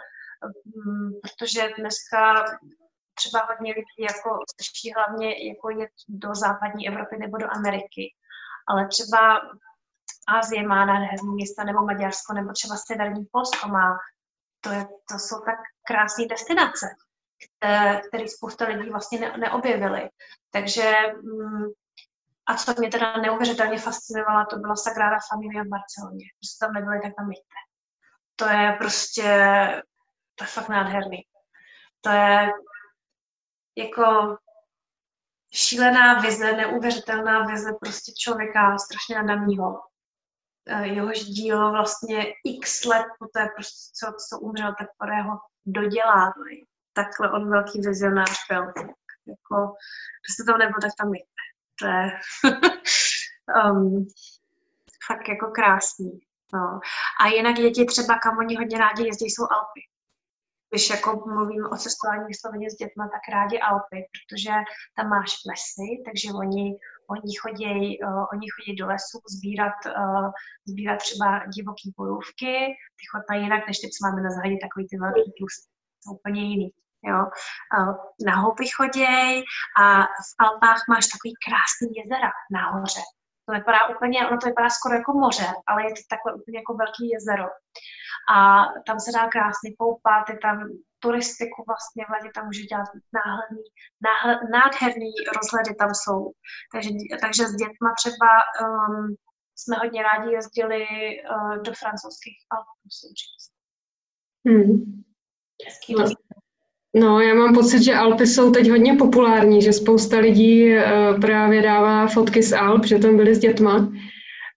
[0.64, 2.44] Mm, protože dneska
[3.14, 8.14] třeba hodně lidí jako stačí hlavně jako jet do západní Evropy nebo do Ameriky.
[8.68, 9.40] Ale třeba
[10.28, 13.98] Ázie má nádherné města, nebo Maďarsko, nebo třeba severní Polsko má.
[14.60, 16.86] To, je, to jsou tak krásné destinace,
[18.08, 20.10] které, spousta lidí vlastně ne, neobjevily.
[20.50, 21.64] Takže mm,
[22.46, 26.26] a co mě teda neuvěřitelně fascinovalo, to byla Sagrada Familia v Barceloně.
[26.38, 27.60] Když tam nebyli, tak tam jděte.
[28.36, 29.28] To je prostě,
[30.34, 31.22] to je fakt nádherný.
[32.00, 32.52] To je
[33.76, 34.36] jako
[35.52, 39.82] šílená vize, neuvěřitelná vize prostě člověka strašně nadaného.
[40.66, 44.88] Eh, jehož dílo vlastně x let poté, prostě, co, co umřel, tak
[45.24, 46.32] ho dodělá.
[46.92, 48.62] Takhle on velký vizionář byl.
[49.26, 49.74] Jako,
[50.22, 51.44] když to nebyl, tak tam jděte.
[51.78, 52.10] To je
[53.70, 54.06] um,
[55.06, 56.20] fakt jako krásný.
[56.54, 56.80] No.
[57.20, 59.80] A jinak děti třeba, kam oni hodně rádi jezdí, jsou Alpy
[60.74, 64.50] když jako mluvím o cestování vysloveně s dětma, tak rádi Alpy, protože
[64.96, 66.76] tam máš lesy, takže oni,
[67.10, 70.30] oni, chodí, uh, oni chodí do lesu sbírat, uh,
[70.68, 72.54] sbírat třeba divoký borůvky,
[72.98, 75.68] ty chutnají jinak, než ty, co máme na zahradě, takový ty velký tlustý,
[76.00, 76.68] jsou úplně jiný.
[77.10, 77.20] Jo.
[77.78, 77.94] Uh,
[78.26, 79.44] na houby choděj
[79.82, 83.04] a v Alpách máš takový krásný jezera nahoře.
[83.46, 86.74] To vypadá úplně, ono to vypadá skoro jako moře, ale je to takhle úplně jako
[86.74, 87.48] velký jezero
[88.34, 90.56] a tam se dá krásně koupat, je tam
[91.04, 92.88] turistiku vlastně v letě tam může dělat
[93.20, 93.64] náhledný,
[94.08, 96.20] náhled, nádherný rozhledy tam jsou.
[96.72, 96.90] Takže,
[97.24, 98.30] takže s dětma třeba
[98.64, 99.06] um,
[99.60, 103.46] jsme hodně rádi jezdili uh, do francouzských Alp, musím říct.
[104.46, 104.72] Hmm.
[105.98, 106.04] no.
[106.96, 111.62] No, já mám pocit, že Alpy jsou teď hodně populární, že spousta lidí uh, právě
[111.62, 113.92] dává fotky z Alp, že tam byli s dětma.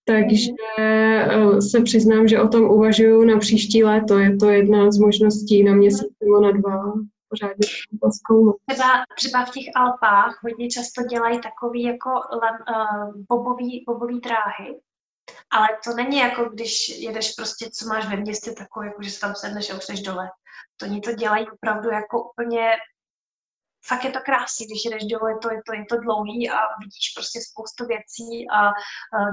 [0.07, 4.19] Takže eh, se přiznám, že o tom uvažuju na příští léto.
[4.19, 6.93] Je to jedna z možností na měsíc nebo na dva
[7.29, 7.67] pořádně.
[8.69, 14.79] Třeba, třeba v těch Alpách hodně často dělají takový jako uh, bobový, bobový dráhy,
[15.51, 19.19] ale to není jako když jedeš prostě, co máš ve městě, takový, jako že se
[19.19, 20.29] tam sedneš a už jsi dole.
[20.77, 22.69] To oni to dělají opravdu jako úplně
[23.85, 26.59] fakt je to krásný, když jdeš dolů, je to, je to, je to dlouhý a
[26.81, 28.59] vidíš prostě spoustu věcí a,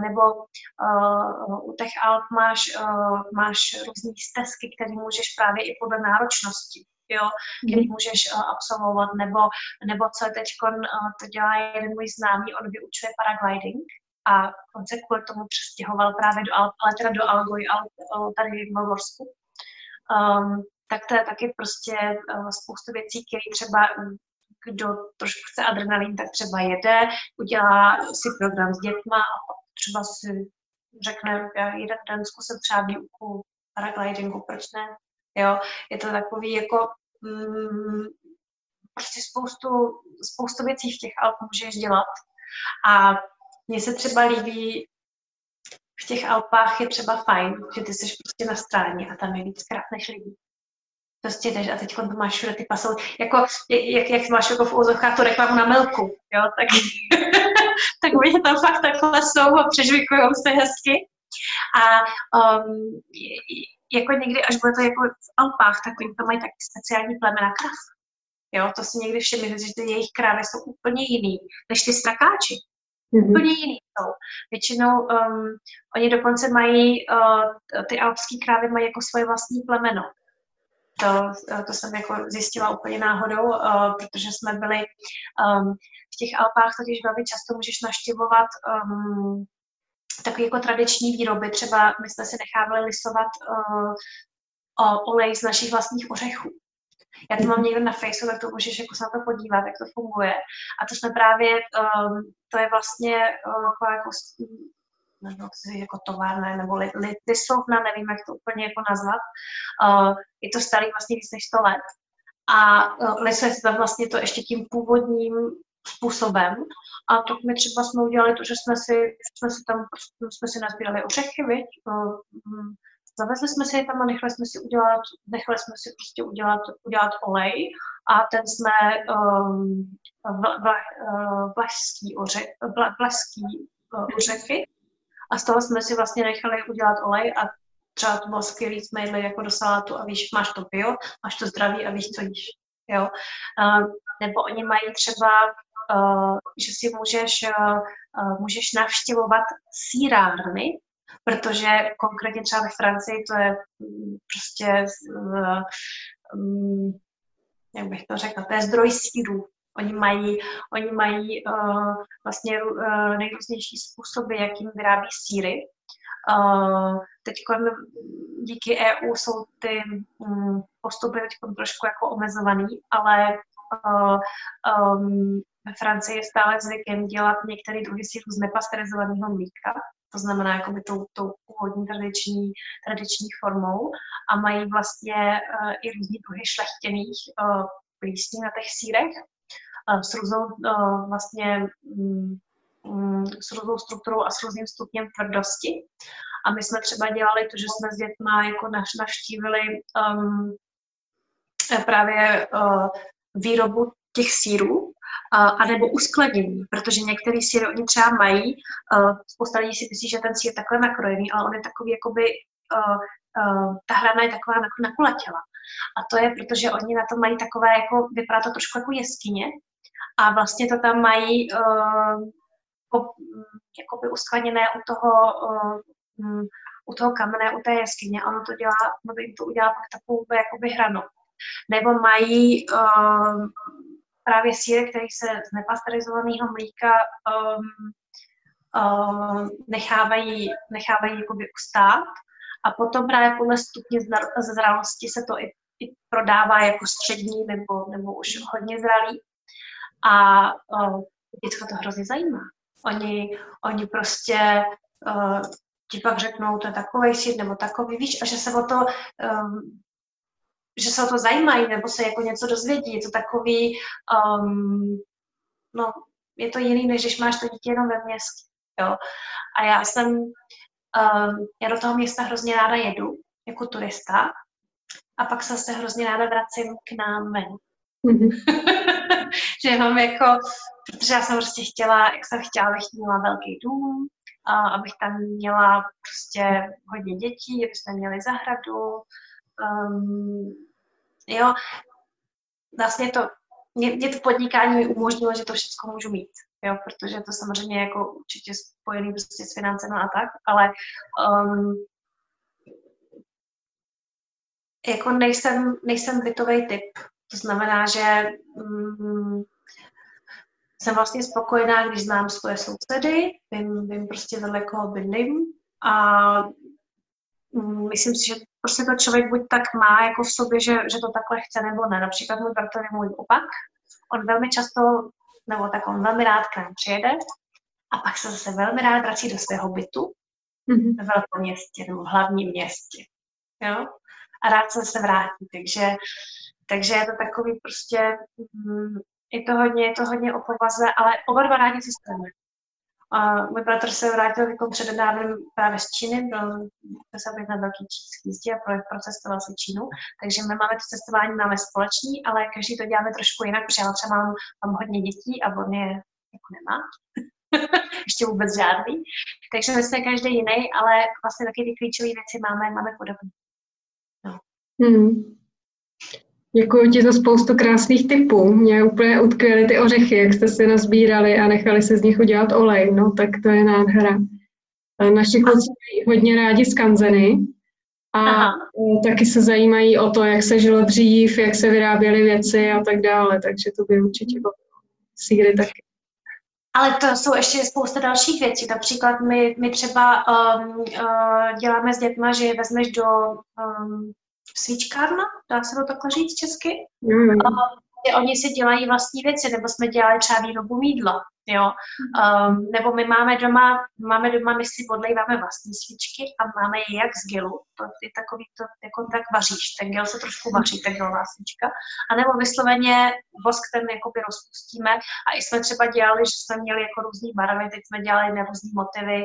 [0.05, 5.99] nebo uh, u těch Alp máš, uh, máš různé stezky, které můžeš právě i podle
[6.11, 7.27] náročnosti jo,
[7.67, 7.93] který mhm.
[7.95, 9.41] můžeš uh, absolvovat, nebo,
[9.91, 13.87] nebo co je teď, uh, to dělá jeden můj známý, on vyučuje paragliding
[14.33, 14.35] a
[14.77, 17.93] on se kvůli tomu přestěhoval právě do Alp, ale teda do Algoj, Alp,
[18.39, 19.23] tady v Malvorsku.
[20.17, 23.81] Um, tak to je taky prostě uh, spoustu věcí, které třeba
[24.67, 24.87] kdo
[25.17, 26.99] trošku chce adrenalin, tak třeba jede,
[27.37, 30.51] udělá si program s dětma a třeba si
[31.05, 33.43] řekne, já jeden den zkusím třeba výuku
[33.75, 34.87] paraglidingu, proč ne?
[35.43, 35.59] Jo,
[35.91, 36.89] je to takový jako
[37.21, 38.07] mm,
[38.95, 39.69] prostě spoustu,
[40.33, 42.13] spoustu věcí v těch Alp můžeš dělat.
[42.89, 43.13] A
[43.69, 44.89] mně se třeba líbí,
[46.03, 49.45] v těch Alpách je třeba fajn, že ty jsi prostě na stráně a tam je
[49.45, 50.37] víc krát než lidí.
[51.25, 53.37] Prostě jdeš a teď to máš všude ty pasou, jako,
[53.71, 56.03] jak, jak máš jako v úzovkách tu reklamu na milku,
[56.35, 56.69] jo, tak,
[58.03, 60.95] tak oni tam fakt takhle jsou a přežvikují se hezky.
[61.83, 61.85] A
[62.39, 63.01] um,
[63.93, 67.51] jako někdy, až bude to jako v Alpách, tak oni tam mají taky speciální plemena
[67.59, 67.79] krav.
[68.57, 71.39] Jo, to si někdy všimli, že ty jejich krávy jsou úplně jiný
[71.71, 72.55] než ty strakáči.
[72.55, 73.31] Mm-hmm.
[73.31, 74.09] Úplně jiný jsou.
[74.53, 75.45] Většinou um,
[75.97, 77.45] oni dokonce mají, uh,
[77.89, 80.03] ty alpské krávy mají jako svoje vlastní plemeno.
[81.01, 81.33] To,
[81.67, 85.75] to jsem jako zjistila úplně náhodou, uh, protože jsme byli um,
[86.15, 89.45] v těch Alpách, totiž velmi často můžeš naštěvovat um,
[90.25, 91.51] takové jako tradiční výroby.
[91.51, 93.95] Třeba my jsme si nechávali lisovat uh,
[95.09, 96.51] olej z našich vlastních ořechů.
[97.31, 99.79] Já to mám někde na Facebooku, tak to můžeš jako se na to podívat, jak
[99.79, 100.35] to funguje.
[100.81, 103.17] A to jsme právě, um, to je vlastně
[103.47, 104.11] uh, jako
[105.25, 105.49] nebo
[105.79, 109.23] jako továrna, nebo li, li, lisovna, nevím, jak to úplně jako nazvat.
[109.85, 110.15] Uh,
[110.45, 111.87] je to starý vlastně víc než 100 let.
[112.59, 112.61] A
[112.97, 115.35] uh, lisuje se tam vlastně to ještě tím původním
[115.97, 116.55] způsobem.
[117.11, 118.97] A to my třeba jsme udělali to, že jsme si,
[119.37, 119.79] jsme si tam
[120.37, 121.67] jsme si nazbírali ořechy, viď?
[121.91, 122.17] Uh,
[123.19, 126.61] Zavezli jsme si je tam a nechali jsme si udělat, nechali jsme si prostě udělat,
[126.83, 127.71] udělat olej
[128.15, 128.77] a ten jsme
[129.15, 129.99] um,
[131.57, 132.41] vlašský, oře,
[132.99, 133.43] vlašský
[133.95, 134.67] uh, ořechy
[135.31, 137.49] a z toho jsme si vlastně nechali udělat olej a
[137.95, 140.95] třeba to bylo skvělý, jsme jedli jako do salátu a víš, máš to bio,
[141.25, 142.47] máš to zdraví a víš, co jíš.
[142.89, 143.09] Jo?
[143.59, 143.87] Uh,
[144.21, 145.31] nebo oni mají třeba,
[145.95, 150.79] uh, že si můžeš, uh, můžeš navštěvovat sírárny,
[151.25, 151.69] protože
[151.99, 154.87] konkrétně třeba ve Francii to je mm, prostě,
[156.35, 157.01] um,
[157.75, 159.49] jak bych to řekla, to je zdroj síru.
[159.79, 160.39] Oni mají,
[160.73, 161.95] oni mají uh,
[162.25, 165.61] vlastně uh, nejrůznější způsoby, jakým vyrábí síry.
[166.31, 167.35] Uh, teď
[168.43, 169.83] díky EU jsou ty
[170.19, 173.39] um, postupy teď trošku jako omezovaný, ale
[173.87, 174.19] uh,
[174.79, 179.73] um, ve Francii je stále zvykem dělat některé druhy sírů z nepasterizovaného mlíka,
[180.13, 182.53] to znamená jakoby tou, tou původní tradiční,
[182.87, 183.91] tradiční formou
[184.31, 187.65] a mají vlastně uh, i různý druhy šlechtěných uh,
[188.01, 189.15] plísní na těch sírech
[190.03, 192.39] s různou uh, vlastně um,
[192.83, 195.87] um, s různou strukturou a s různým stupněm tvrdosti.
[196.47, 198.69] A my jsme třeba dělali to, že jsme s dětma jako
[198.99, 200.57] navštívili um,
[201.87, 202.89] právě uh,
[203.35, 204.93] výrobu těch sírů
[205.33, 208.55] a nebo uskladnění, protože některé síry oni třeba mají,
[209.27, 212.25] spousta lidí si myslí, že ten sír je takhle nakrojený, ale on je takový jakoby,
[213.87, 215.41] ta hrana je taková nakulatěla.
[215.99, 219.47] A to je, protože oni na to mají takové, jako, vypadá to trošku jako jeskyně
[220.17, 221.49] a vlastně to tam mají
[223.79, 225.11] jakoby uskladněné u toho,
[226.87, 230.69] u toho kamene, u té jeskyně ono to dělá, ono to udělá pak takovou jakoby
[230.69, 231.01] hranu.
[231.71, 232.67] Nebo mají
[234.25, 236.93] právě síry, které se z nepasterizovaného mlíka
[237.35, 237.67] um,
[238.83, 242.09] um, nechávají, nechávají jakoby ustát
[242.65, 243.99] a potom právě podle stupně
[244.39, 245.47] zralosti se to i,
[245.81, 249.21] i prodává jako střední nebo, nebo už hodně zralý.
[250.05, 251.03] A uh,
[251.45, 252.41] děcka to hrozně zajímá.
[252.87, 254.65] Oni, oni prostě
[255.07, 255.41] uh,
[255.91, 258.75] ti pak řeknou, to je takový sír nebo takový, víš, a že se o to
[258.75, 259.81] um,
[260.77, 262.95] že se o to zajímají nebo se jako něco dozvědí.
[262.95, 263.79] Je to takový,
[264.41, 265.03] um,
[265.75, 265.93] no,
[266.37, 268.45] je to jiný, než když máš to dítě jenom ve městě.
[268.81, 268.97] Jo?
[269.59, 274.33] A já jsem, um, já do toho města hrozně ráda jedu, jako turista,
[275.17, 277.57] a pak se hrozně ráda vracím k nám ven.
[278.07, 278.71] Mm-hmm.
[279.65, 280.25] že mám jako,
[280.87, 284.09] protože já jsem prostě chtěla, jak jsem chtěla, abych měla velký dům,
[284.45, 289.03] a abych tam měla prostě hodně dětí, abychom měli zahradu,
[289.89, 290.55] um,
[291.27, 291.55] jo,
[292.79, 293.21] vlastně to,
[293.75, 296.31] mě, mě to podnikání umožnilo, že to všechno můžu mít,
[296.63, 300.73] jo, protože to samozřejmě jako určitě spojený prostě s financemi a tak, ale
[301.31, 301.85] um,
[304.89, 306.99] jako nejsem, nejsem bytový typ.
[307.31, 309.45] To znamená, že um,
[310.85, 315.45] jsem vlastně spokojená, když znám svoje sousedy, vím, vím prostě vedle koho bydlím
[315.85, 315.95] a
[317.51, 320.99] um, myslím si, že prostě to člověk buď tak má jako v sobě, že, že
[320.99, 322.01] to takhle chce, nebo ne.
[322.01, 323.43] Například můj bratr je můj opak.
[324.15, 324.81] On velmi často,
[325.47, 327.11] nebo tak on velmi rád k nám přijede
[327.93, 330.13] a pak se zase velmi rád vrací do svého bytu
[330.69, 330.97] mm-hmm.
[330.99, 333.05] ve velkém městě nebo v hlavním městě.
[333.63, 333.87] Jo?
[334.45, 335.47] A rád se zase vrátí.
[335.53, 335.97] Takže,
[336.67, 338.19] takže je to takový prostě,
[338.53, 338.99] mm,
[339.35, 342.29] je to hodně, je to hodně o povaze, ale oba dva rádi cestujeme.
[343.19, 346.41] Uh, můj bratr se vrátil jako přednedávnem právě z Číny, byl
[347.23, 348.59] se na velký čínský jízdě a
[348.93, 349.83] procestoval se Čínu,
[350.21, 353.93] takže my máme to cestování máme společný, ale každý to děláme trošku jinak, protože já
[353.99, 354.33] třeba mám,
[354.63, 355.89] mám hodně dětí a on je
[356.37, 356.77] jako nemá.
[358.09, 358.95] Ještě vůbec žádný.
[359.53, 363.29] Takže my jsme každý jiný, ale vlastně taky ty klíčové věci máme, máme podobné.
[364.27, 364.33] No.
[364.83, 365.13] Hmm.
[366.57, 368.55] Děkuji ti za spoustu krásných typů.
[368.55, 372.53] Mě úplně utkvěly ty ořechy, jak jste si nazbírali a nechali se z nich udělat
[372.53, 372.91] olej.
[372.93, 374.19] No, tak to je nádhera.
[375.15, 377.39] Naši kluci mají hodně rádi skanzeny
[378.13, 378.53] a Aha.
[379.05, 383.01] taky se zajímají o to, jak se žilo dřív, jak se vyráběly věci a tak
[383.01, 384.53] dále, takže to by určitě bylo
[385.15, 385.83] síry taky.
[386.77, 388.67] Ale to jsou ještě spousta dalších věcí.
[388.71, 394.13] Například my, my třeba um, uh, děláme s dětma, že je vezmeš do um,
[394.57, 396.73] svíčkárna, dá se to takhle říct česky.
[397.01, 397.41] Mm.
[397.47, 397.51] A
[398.17, 401.73] oni si dělají vlastní věci, nebo jsme dělali třeba výrobu mídla, jo.
[402.23, 403.67] Um, nebo my máme doma,
[404.11, 407.55] máme doma, my si podlejváme vlastní svíčky a máme je jak z gelu.
[407.79, 411.67] To je takový, to jako tak vaříš, ten gel se trošku vaří, ta gelová svíčka.
[412.11, 412.97] A nebo vysloveně
[413.45, 414.93] vosk ten jakoby rozpustíme
[415.29, 418.43] a i jsme třeba dělali, že jsme měli jako různý barvy, teď jsme dělali na
[418.49, 419.21] různý motivy,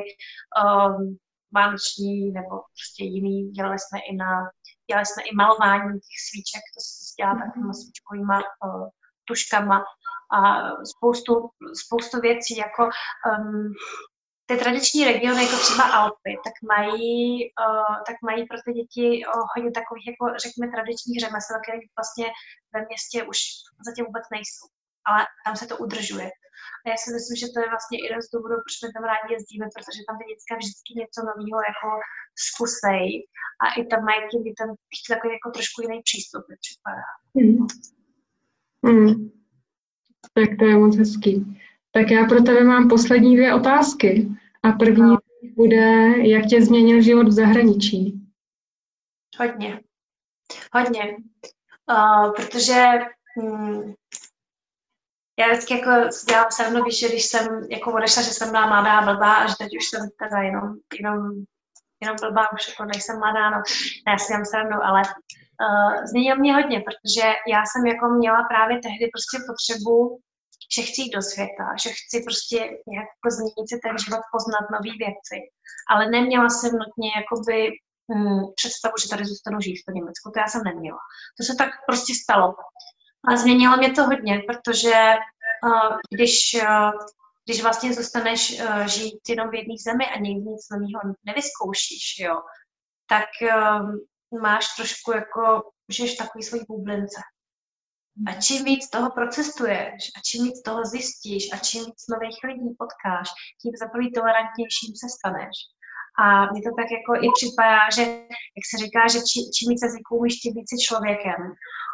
[0.62, 1.16] um,
[1.54, 3.50] vánoční nebo prostě jiný.
[3.50, 4.30] Dělali jsme i na
[4.90, 7.42] dělali jsme i malování těch svíček, to se dělá mhm.
[7.42, 8.88] takovými svíčkovými uh,
[9.28, 9.78] tuškama
[10.38, 10.40] a
[10.92, 11.32] spoustu,
[11.84, 12.82] spoustu věcí, jako
[13.28, 13.72] um,
[14.46, 17.20] ty tradiční regiony, jako třeba Alpy, tak mají,
[17.64, 22.26] uh, tak mají pro ty děti uh, hodně takových, jako řekněme, tradičních řemesel, které vlastně
[22.74, 23.38] ve městě už
[23.86, 24.66] zatím vůbec nejsou.
[25.08, 26.28] Ale tam se to udržuje.
[26.82, 29.30] A já si myslím, že to je vlastně jeden z důvodů, proč my tam rádi
[29.36, 31.88] jezdíme, protože tam ty děcka vždycky něco nového jako
[32.46, 33.06] zkusej
[33.64, 37.08] a i tam mají by tam ještě takový jako trošku jiný přístup, mi připadá.
[37.38, 37.66] Mm.
[38.92, 39.14] Mm.
[40.36, 41.34] Tak to je moc hezký.
[41.92, 44.28] Tak já pro tebe mám poslední dvě otázky.
[44.62, 45.18] A první no.
[45.56, 48.20] bude, jak tě změnil život v zahraničí?
[49.38, 49.80] Hodně.
[50.72, 51.16] Hodně.
[51.90, 52.84] Uh, protože
[53.36, 53.94] um,
[55.40, 55.90] já vždycky jako
[56.28, 59.46] dělám se mnou, víš, že když jsem jako odešla, že jsem byla mladá blbá a
[59.46, 60.66] že teď už jsem teda jenom,
[60.98, 61.16] jenom,
[62.02, 63.58] jenom blbá, už jako nejsem mladá, no,
[64.06, 68.40] ne, já si dělám srandu, ale uh, změnil mě hodně, protože já jsem jako měla
[68.52, 70.20] právě tehdy prostě potřebu,
[70.74, 72.58] že chci jít do světa, že chci prostě
[72.98, 75.36] jako změnit si ten život, poznat nové věci,
[75.90, 77.58] ale neměla jsem nutně jakoby
[78.10, 81.00] hm, představu, že tady zůstanu žít v Německu, to já jsem neměla.
[81.36, 82.48] To se tak prostě stalo.
[83.28, 85.14] A změnilo mě to hodně, protože
[85.64, 86.90] uh, když, uh,
[87.44, 92.42] když vlastně zůstaneš uh, žít jenom v jedné zemi a nikdy nic nového nevyzkoušíš, jo,
[93.08, 97.20] tak uh, máš trošku jako, žiješ takový svůj bublince.
[98.26, 102.74] A čím víc toho procestuješ, a čím víc toho zjistíš, a čím víc nových lidí
[102.78, 103.28] potkáš,
[103.62, 105.56] tím za prvý tolerantnějším se staneš.
[106.22, 108.02] A mně to tak jako i připadá, že,
[108.58, 111.40] jak se říká, že či, čím víc jazyků umíš, tím víc člověkem,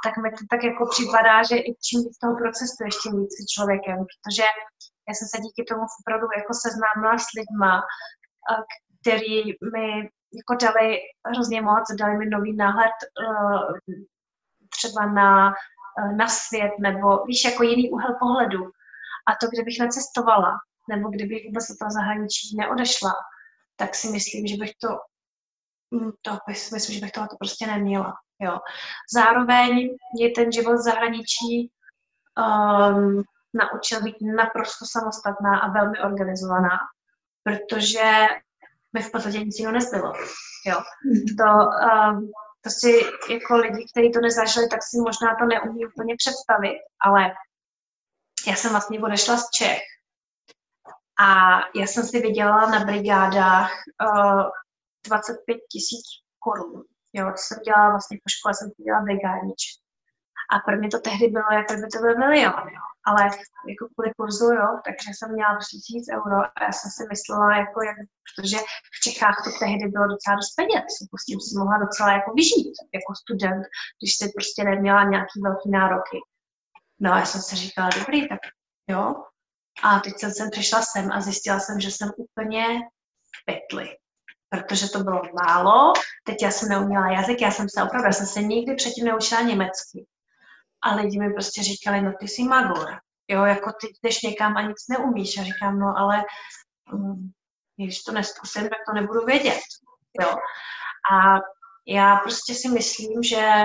[0.05, 3.97] tak mi to tak jako připadá, že i čím víc toho procesuješ, tím víc člověkem,
[4.11, 4.45] protože
[5.09, 7.73] já jsem se díky tomu opravdu jako seznámila s lidma,
[9.01, 9.37] který
[9.75, 9.89] mi
[10.41, 10.87] jako dali
[11.33, 13.63] hrozně moc, dali mi nový náhled uh,
[14.77, 15.31] třeba na,
[15.99, 18.63] uh, na svět, nebo víš, jako jiný úhel pohledu.
[19.29, 20.53] A to, kdybych necestovala,
[20.91, 23.15] nebo kdybych vůbec do toho zahraničí neodešla,
[23.77, 24.89] tak si myslím, že bych to,
[25.95, 28.15] hm, to myslím, že bych tohle prostě neměla.
[28.41, 28.59] Jo.
[29.13, 31.71] Zároveň je ten život v zahraničí
[32.39, 33.23] um,
[33.55, 36.79] naučil být naprosto samostatná a velmi organizovaná,
[37.43, 38.27] protože
[38.93, 40.13] mi v podstatě nic jiného nezbylo.
[40.67, 40.83] Jo.
[41.39, 43.01] To, um, to si
[43.31, 47.23] jako lidi, kteří to nezažili, tak si možná to neumí úplně představit, ale
[48.47, 49.83] já jsem vlastně odešla z Čech
[51.21, 53.71] a já jsem si vydělala na brigádách
[54.03, 54.43] uh,
[55.07, 56.07] 25 tisíc
[56.39, 56.85] korun.
[57.13, 59.71] Jo, to jsem dělala vlastně po škole, jsem dělala brigádniče.
[60.53, 62.85] A pro mě to tehdy bylo, jako by to byl milion, jo.
[63.09, 63.23] Ale
[63.71, 67.79] jako kvůli kurzu, jo, takže jsem měla tisíc euro a já jsem si myslela, jako
[67.89, 68.59] jak, protože
[68.97, 72.31] v Čechách to tehdy bylo docela dost peněz, jako s tím si mohla docela jako
[72.41, 73.63] vyžít, jako student,
[73.99, 76.19] když jsi prostě neměla nějaký velký nároky.
[77.03, 78.43] No a já jsem si říkala, dobrý, tak
[78.93, 79.03] jo,
[79.83, 82.67] a teď jsem sem přišla sem a zjistila jsem, že jsem úplně
[83.23, 83.97] v pytli.
[84.49, 85.93] Protože to bylo málo,
[86.25, 89.41] teď já jsem neuměla jazyk, já jsem se opravdu, já jsem se nikdy předtím neučila
[89.41, 90.07] německy.
[90.83, 92.99] A lidi mi prostě říkali, no ty jsi magor,
[93.29, 95.39] jo, jako ty jdeš někam a nic neumíš.
[95.39, 96.25] A říkám, no ale
[96.93, 97.31] mm,
[97.77, 99.61] když to neskusím, tak to nebudu vědět.
[100.21, 100.35] Jo.
[101.13, 101.41] A
[101.87, 103.63] já prostě si myslím, že,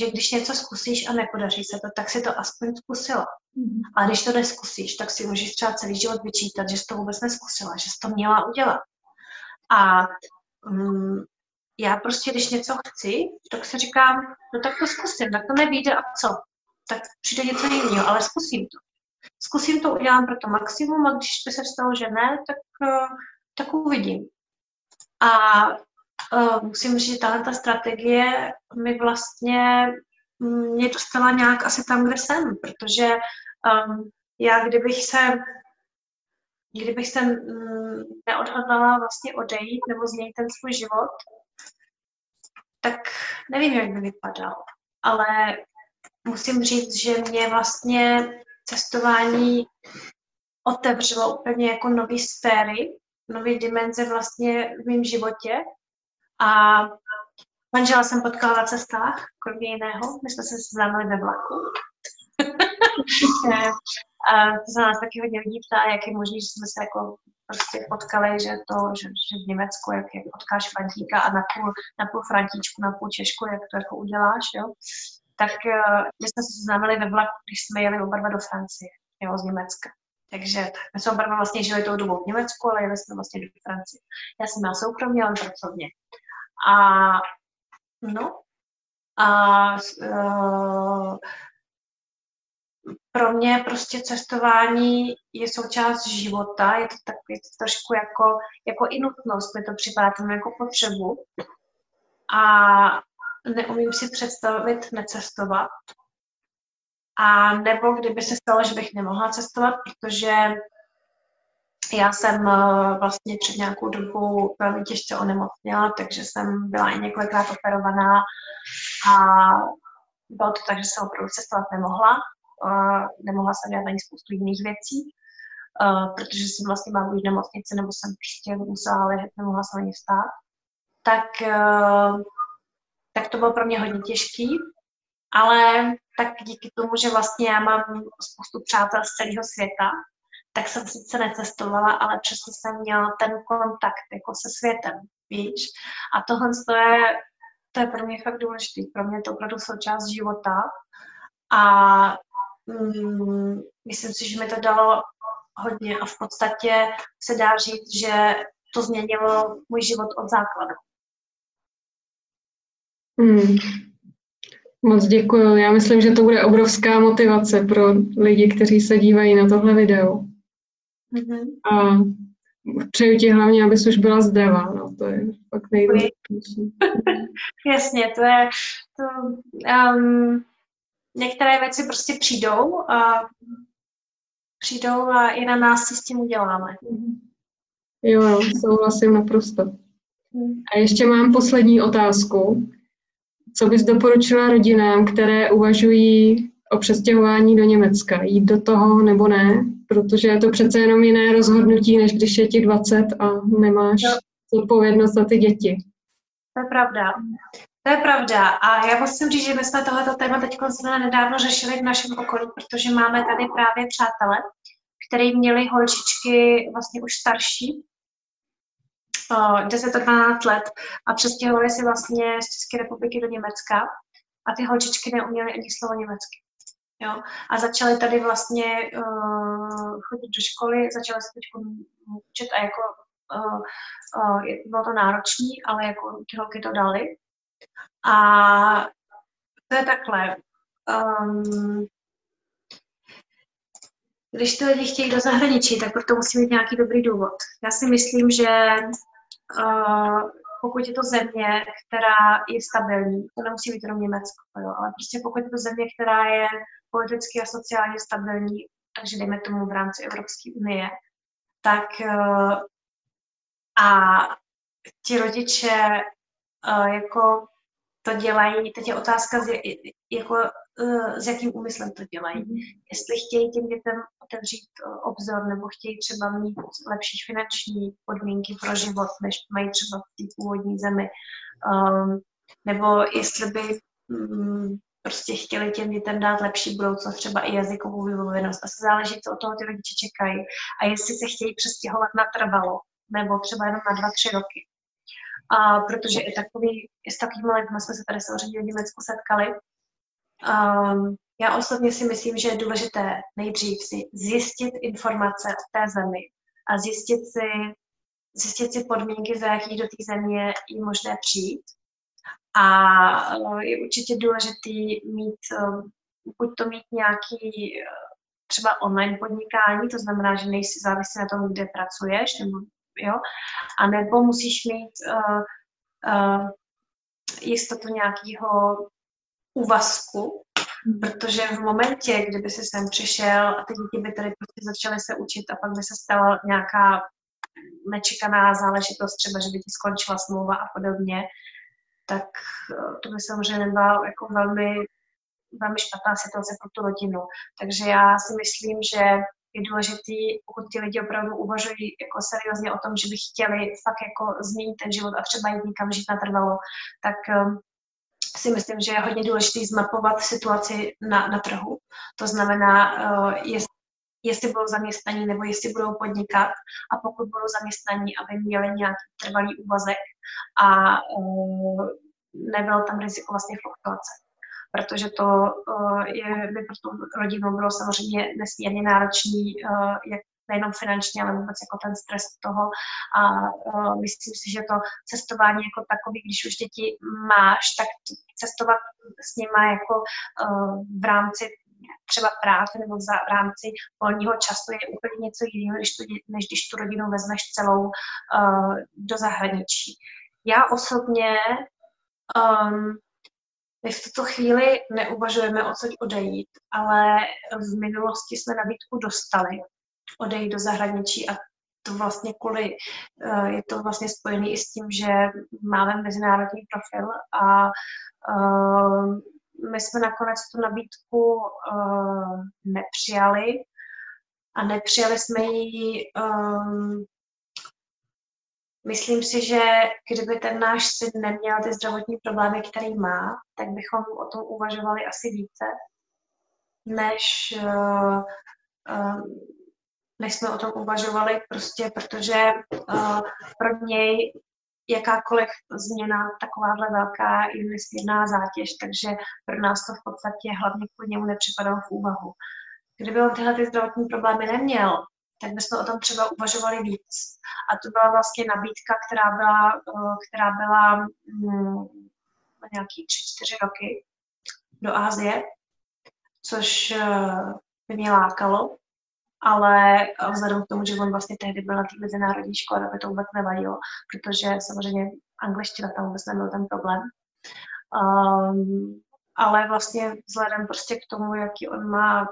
[0.00, 3.26] že když něco zkusíš a nepodaří se to, tak si to aspoň zkusila.
[3.56, 3.82] Mm-hmm.
[3.96, 7.20] A když to neskusíš, tak si můžeš třeba celý život vyčítat, že jsi to vůbec
[7.20, 8.80] neskusila, že jsi to měla udělat.
[9.70, 10.06] A
[10.66, 11.24] um,
[11.78, 14.16] já prostě, když něco chci, tak si říkám,
[14.54, 16.28] no tak to zkusím, tak to nevíde a co?
[16.88, 18.78] Tak přijde něco jiného, ale zkusím to.
[19.38, 22.56] Zkusím to, udělám pro to maximum a když by se stalo, že ne, tak,
[22.88, 23.16] uh,
[23.54, 24.28] tak uvidím.
[25.20, 28.52] A uh, musím říct, že tahle ta strategie
[28.84, 29.86] mi vlastně
[30.42, 33.08] mě dostala nějak asi tam, kde jsem, protože
[33.88, 35.18] um, já kdybych se
[36.80, 41.10] kdybych se mm, neodhodlala vlastně odejít nebo změnit ten svůj život,
[42.80, 43.00] tak
[43.50, 44.54] nevím, jak by vypadal.
[45.02, 45.26] Ale
[46.28, 48.30] musím říct, že mě vlastně
[48.64, 49.64] cestování
[50.64, 55.64] otevřelo úplně jako nové sféry, nové dimenze vlastně v mém životě.
[56.40, 56.82] A
[57.72, 60.20] manžela jsem potkala na cestách, kromě jiného.
[60.22, 61.54] My jsme se seznámili ve vlaku.
[64.30, 67.00] a to se nás taky hodně lidí ptá, jak je možné, že jsme se jako
[67.48, 71.68] prostě potkali, že to, že, že v Německu, jak, jak potkáš Frantíka a na půl,
[72.00, 74.66] na půl Frantíčku, na půl Češku, jak to jako uděláš, jo.
[75.40, 78.90] Tak uh, my jsme se seznámili ve vlaku, když jsme jeli oba dva do Francie,
[79.24, 79.88] jo, z Německa.
[80.32, 80.60] Takže
[80.94, 84.00] my jsme oba vlastně žili tou dobou v Německu, ale jeli jsme vlastně do Francie.
[84.40, 85.86] Já jsem měla soukromně, ale pracovně.
[86.68, 86.74] A
[88.02, 88.42] no,
[89.16, 91.16] a uh,
[93.12, 99.54] pro mě prostě cestování je součást života, je to takový trošku jako, jako i nutnost,
[99.54, 101.24] mi to připadá tam jako potřebu.
[102.34, 102.42] A
[103.56, 105.70] neumím si představit necestovat.
[107.18, 110.54] A nebo kdyby se stalo, že bych nemohla cestovat, protože
[111.92, 117.46] já jsem eh, vlastně před nějakou dobou velmi těžce onemocněla, takže jsem byla i několikrát
[117.50, 118.22] operovaná
[119.10, 119.14] a
[120.28, 122.16] bylo to tak, že jsem opravdu cestovat nemohla
[123.24, 124.98] nemohla jsem dělat ani spoustu jiných věcí,
[126.16, 130.30] protože jsem vlastně mám v nemocnici, nebo jsem prostě musela ležet, nemohla jsem ani vstát.
[131.02, 131.28] Tak,
[133.12, 134.58] tak to bylo pro mě hodně těžký,
[135.34, 135.84] ale
[136.18, 137.80] tak díky tomu, že vlastně já mám
[138.30, 139.88] spoustu přátel z celého světa,
[140.52, 145.00] tak jsem sice necestovala, ale přesto jsem měla ten kontakt jako se světem,
[145.30, 145.66] víš.
[146.16, 147.18] A tohle to je,
[147.72, 148.80] to je pro mě fakt důležité.
[148.94, 150.62] Pro mě to opravdu součást života.
[151.52, 151.62] A
[152.66, 155.02] mm, myslím si, že mi to dalo
[155.56, 156.88] hodně a v podstatě
[157.22, 158.34] se dá říct, že
[158.74, 160.74] to změnilo můj život od základu.
[163.20, 163.56] Hmm.
[164.82, 165.56] Moc děkuji.
[165.56, 167.82] Já myslím, že to bude obrovská motivace pro
[168.16, 170.31] lidi, kteří se dívají na tohle video.
[171.12, 171.46] Mm-hmm.
[171.72, 171.98] A
[172.90, 174.74] přeju ti hlavně, abys už byla zdravá.
[174.74, 176.72] No, to je fakt nejdůležitější.
[177.72, 178.48] Jasně, to je
[178.96, 179.04] to,
[179.96, 180.44] um,
[181.16, 183.28] některé věci prostě přijdou a
[184.58, 186.76] přijdou a i na nás si s tím uděláme.
[188.02, 189.62] Jo, jo, souhlasím naprosto.
[190.34, 190.62] Hmm.
[190.74, 192.68] A ještě mám poslední otázku.
[193.54, 198.22] Co bys doporučila rodinám, které uvažují o přestěhování do Německa?
[198.22, 199.64] Jít do toho nebo ne?
[199.94, 203.26] Protože je to přece jenom jiné rozhodnutí, než když je ti 20 a
[203.58, 204.00] nemáš
[204.52, 205.76] odpovědnost za ty děti.
[206.54, 207.12] To je pravda.
[207.82, 208.48] To je pravda.
[208.48, 210.58] A já musím říct, že my jsme tohleto téma teď
[210.98, 214.36] nedávno řešili v našem okolí, protože máme tady právě přátele,
[215.08, 217.84] který měli holčičky vlastně už starší,
[219.68, 220.64] 10 12 let
[221.06, 223.78] a přestěhovali si vlastně z České republiky do Německa
[224.46, 226.41] a ty holčičky neuměly ani slovo německy.
[227.02, 227.22] Jo?
[227.50, 228.64] A začaly tady vlastně
[228.96, 231.62] uh, chodit do školy, začaly se teď
[232.30, 232.82] učit a jako
[233.34, 233.60] uh,
[234.16, 237.00] uh, bylo to náročné, ale jako ty holky to dali.
[238.04, 238.14] A
[239.68, 240.36] to je takhle.
[241.20, 241.86] Um,
[244.30, 247.36] když ty lidi chtějí do zahraničí, tak proto musí mít nějaký dobrý důvod.
[247.64, 248.76] Já si myslím, že
[249.58, 250.30] uh,
[250.60, 255.20] pokud je to země, která je stabilní, to nemusí být jenom Německo, jo, ale prostě
[255.22, 256.48] pokud je to země, která je
[256.92, 258.58] politicky a sociálně stabilní,
[258.96, 260.88] takže dejme tomu v rámci Evropské unie,
[261.60, 262.52] tak uh,
[263.86, 263.90] a
[265.06, 265.76] ti rodiče
[266.68, 267.46] uh, jako
[268.02, 269.48] to dělají, teď je otázka, z,
[270.10, 270.34] jako,
[270.80, 272.42] uh, s jakým úmyslem to dělají.
[272.42, 272.82] Mm-hmm.
[272.92, 274.70] Jestli chtějí těm dětem otevřít
[275.04, 276.56] obzor, nebo chtějí třeba mít
[276.90, 281.08] lepší finanční podmínky pro život, než mají třeba v té původní zemi.
[281.72, 282.20] Um,
[282.64, 283.80] nebo jestli by
[284.10, 288.64] um, prostě chtěli těm dětem dát lepší budoucnost, třeba i jazykovou vybavenost.
[288.64, 290.38] A se záleží, co od toho ty rodiče čekají.
[290.82, 292.80] A jestli se chtějí přestěhovat na trvalo,
[293.16, 294.60] nebo třeba jenom na dva, tři roky.
[295.56, 299.46] A protože i takový, s takovými lidmi jsme se tady samozřejmě v Německu setkali.
[299.54, 306.22] Um, já osobně si myslím, že je důležité nejdřív si zjistit informace o té zemi
[306.70, 307.48] a zjistit si,
[308.34, 311.62] zjistit si podmínky, za jakých do té země je možné přijít.
[312.54, 312.66] A
[313.34, 315.82] eh, je určitě důležitý mít, eh,
[316.38, 317.84] buď to mít nějaký eh,
[318.46, 322.58] třeba online podnikání, to znamená, že nejsi závislý na tom, kde pracuješ, nebo,
[322.98, 323.14] jo,
[323.78, 325.42] a nebo musíš mít uh,
[326.14, 326.50] uh,
[327.40, 328.76] jistotu nějakého
[329.54, 330.42] úvazku,
[331.00, 335.16] Protože v momentě, kdyby si sem přišel a ty děti by tady prostě začaly se
[335.16, 337.00] učit a pak by se stala nějaká
[337.92, 341.18] nečekaná záležitost, třeba, že by ti skončila smlouva a podobně,
[342.06, 342.28] tak
[342.72, 344.70] eh, to by samozřejmě byla jako velmi,
[345.60, 347.20] velmi špatná situace pro tu rodinu.
[347.60, 349.04] Takže já si myslím, že
[349.54, 354.02] je důležitý, pokud ti lidi opravdu uvažují jako seriózně o tom, že by chtěli fakt
[354.08, 356.54] jako změnit ten život a třeba jít někam žít natrvalo,
[357.06, 357.44] tak eh,
[358.36, 361.78] si myslím, že je hodně důležité zmapovat situaci na, na trhu.
[362.16, 363.66] To znamená, uh, jest,
[364.22, 366.50] jestli budou zaměstnaní nebo jestli budou podnikat
[366.92, 370.00] a pokud budou zaměstnaní, aby měli nějaký trvalý úvazek
[370.62, 370.68] a
[371.18, 371.88] uh,
[372.56, 374.12] nebylo tam riziko vlastně fluktuace.
[374.74, 376.88] Protože to uh, je, by pro tu
[377.20, 382.64] rodinu bylo samozřejmě nesmírně náročný, uh, jak nejenom finančně, ale vůbec jako ten stres toho
[383.18, 383.20] a
[384.04, 384.74] myslím si, že to
[385.10, 386.84] cestování jako takový, když už děti
[387.34, 387.88] máš, tak
[388.40, 388.80] cestovat
[389.28, 389.94] s nima jako
[391.00, 391.44] v rámci
[392.10, 393.66] třeba práce nebo v rámci
[394.02, 398.74] volního času je úplně něco jiného, než, to, než když tu rodinu vezmeš celou uh,
[398.96, 399.90] do zahraničí.
[400.44, 401.30] Já osobně
[402.36, 402.98] um,
[403.84, 407.16] my v tuto chvíli neuvažujeme o co odejít, ale
[407.52, 409.60] v minulosti jsme nabídku dostali
[410.20, 411.36] odejít do zahraničí a
[411.82, 412.76] to vlastně kvůli,
[413.24, 415.12] eh, je to vlastně spojené i s tím, že
[415.62, 417.08] máme mezinárodní profil
[417.42, 419.32] a eh,
[419.70, 421.40] my jsme nakonec tu nabídku
[421.72, 423.64] eh, nepřijali
[424.56, 426.02] a nepřijali jsme ji
[428.86, 429.60] Myslím si, že
[430.10, 435.00] kdyby ten náš syn neměl ty zdravotní problémy, který má, tak bychom o tom uvažovali
[435.06, 435.64] asi více,
[436.86, 437.22] než
[437.56, 438.22] uh,
[438.90, 439.20] uh,
[440.18, 442.52] než jsme o tom uvažovali, prostě protože
[442.88, 443.20] uh,
[443.58, 444.32] pro něj
[444.88, 445.48] jakákoliv
[445.84, 449.08] změna takováhle velká je nesmírná zátěž, takže
[449.46, 452.32] pro nás to v podstatě hlavně kvůli němu nepřipadalo v úvahu.
[452.96, 454.90] Kdyby on tyhle ty zdravotní problémy neměl,
[455.40, 457.12] tak bychom o tom třeba uvažovali víc.
[457.70, 461.06] A to byla vlastně nabídka, která byla, uh, která byla
[461.42, 462.10] um,
[462.72, 464.04] nějaký tři, čtyři roky
[464.82, 465.42] do Ázie,
[466.42, 467.52] což uh,
[467.88, 468.76] by mě lákalo,
[469.42, 473.08] ale vzhledem k tomu, že on vlastně tehdy byl na té mezinárodní škole, tak to
[473.08, 473.78] vůbec nevadilo,
[474.12, 475.10] protože samozřejmě
[475.42, 477.00] angličtina tam vůbec nebyl ten problém.
[478.02, 479.00] Um,
[479.36, 482.28] ale vlastně vzhledem prostě k tomu, jaký on má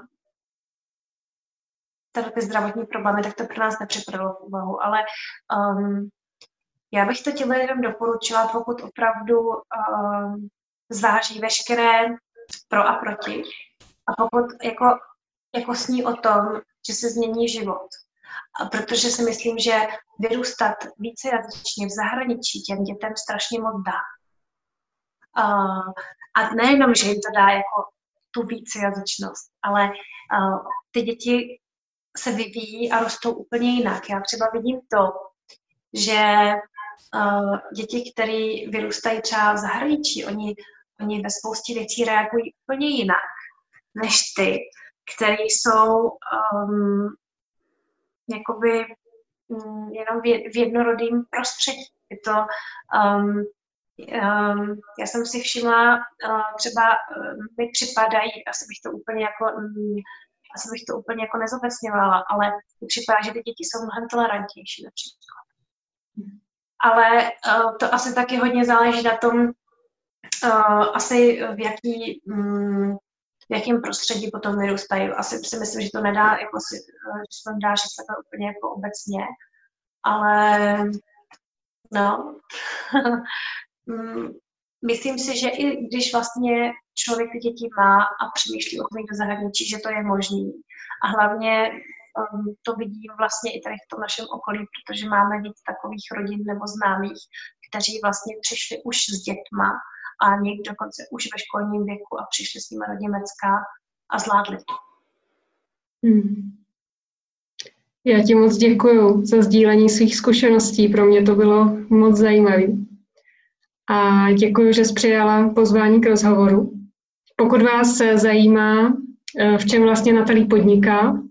[2.11, 4.83] tady ty zdravotní problémy, tak to pro nás nepřipadalo v úvahu.
[4.83, 4.99] Ale
[5.57, 6.09] um,
[6.93, 10.47] já bych to těm lidem doporučila, pokud opravdu um,
[10.89, 12.09] zváží veškeré
[12.67, 13.43] pro a proti.
[14.07, 14.85] A pokud jako,
[15.55, 17.87] jako sní o tom, že se změní život.
[18.61, 19.79] A protože si myslím, že
[20.19, 23.99] vyrůstat vícejazyčně v zahraničí těm dětem strašně moc dá.
[26.35, 27.91] A, nejenom, že jim to dá jako
[28.31, 29.91] tu vícejazyčnost, ale
[30.91, 31.59] ty děti
[32.17, 34.09] se vyvíjí a rostou úplně jinak.
[34.09, 35.11] Já třeba vidím to,
[35.93, 36.53] že
[37.75, 40.55] děti, které vyrůstají třeba v zahraničí, oni,
[41.01, 43.29] oni ve spoustě věcí reagují úplně jinak
[43.95, 44.59] než ty,
[45.15, 47.15] které jsou um,
[48.29, 48.85] jakoby
[49.47, 51.85] um, jenom v jednorodým prostředí.
[52.09, 52.35] Je to,
[52.95, 53.43] um,
[53.97, 59.57] um, já jsem si všimla, uh, třeba uh, mi připadají, asi bych to úplně jako
[59.57, 59.95] um,
[60.55, 62.51] asi bych to úplně jako nezobecňovala, ale
[62.81, 65.45] mi připadá, že ty děti jsou mnohem tolerantnější například.
[66.83, 69.37] Ale uh, to asi taky hodně záleží na tom,
[70.43, 72.97] uh, asi v jaký um,
[73.51, 75.09] v jakém prostředí potom vyrůstají.
[75.09, 78.47] Asi si myslím, že to nedá, jako si, že se to nedá říct takhle úplně
[78.47, 79.23] jako obecně,
[80.03, 80.77] ale
[81.93, 82.39] no,
[83.85, 84.29] mm,
[84.87, 89.15] myslím si, že i když vlastně člověk ty děti má a přemýšlí o tom do
[89.17, 90.51] zahraničí, že to je možný.
[91.03, 95.57] A hlavně um, to vidím vlastně i tady v tom našem okolí, protože máme víc
[95.71, 97.21] takových rodin nebo známých,
[97.67, 99.69] kteří vlastně přišli už s dětma
[100.21, 103.49] a někdy dokonce už ve školním věku a přišli s nimi do Německa
[104.09, 104.73] a zvládli to.
[106.03, 106.61] Hmm.
[108.05, 110.87] Já ti moc děkuji za sdílení svých zkušeností.
[110.87, 112.67] Pro mě to bylo moc zajímavé.
[113.89, 116.73] A děkuji, že jsi přijala pozvání k rozhovoru.
[117.35, 118.97] Pokud vás zajímá,
[119.39, 121.21] eh, v čem vlastně Natalí podniká,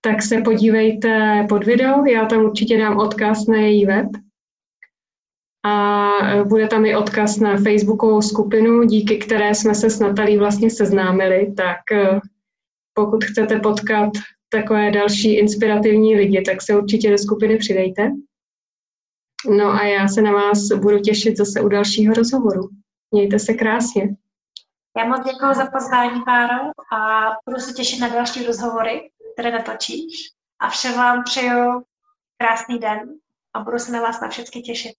[0.00, 2.04] tak se podívejte pod video.
[2.04, 4.06] Já tam určitě dám odkaz na její web.
[5.64, 10.38] A eh, bude tam i odkaz na facebookovou skupinu, díky které jsme se s Natalí
[10.38, 11.54] vlastně seznámili.
[11.56, 12.20] Tak eh,
[12.94, 14.10] pokud chcete potkat
[14.48, 18.10] takové další inspirativní lidi, tak se určitě do skupiny přidejte.
[19.58, 22.68] No a já se na vás budu těšit zase u dalšího rozhovoru.
[23.10, 24.16] Mějte se krásně.
[24.98, 30.28] Já moc děkuji za pozvání, Páro, a budu se těšit na další rozhovory, které natočíš.
[30.60, 31.82] A všem vám přeju
[32.38, 33.00] krásný den
[33.54, 34.94] a budu se na vás na všechny těšit.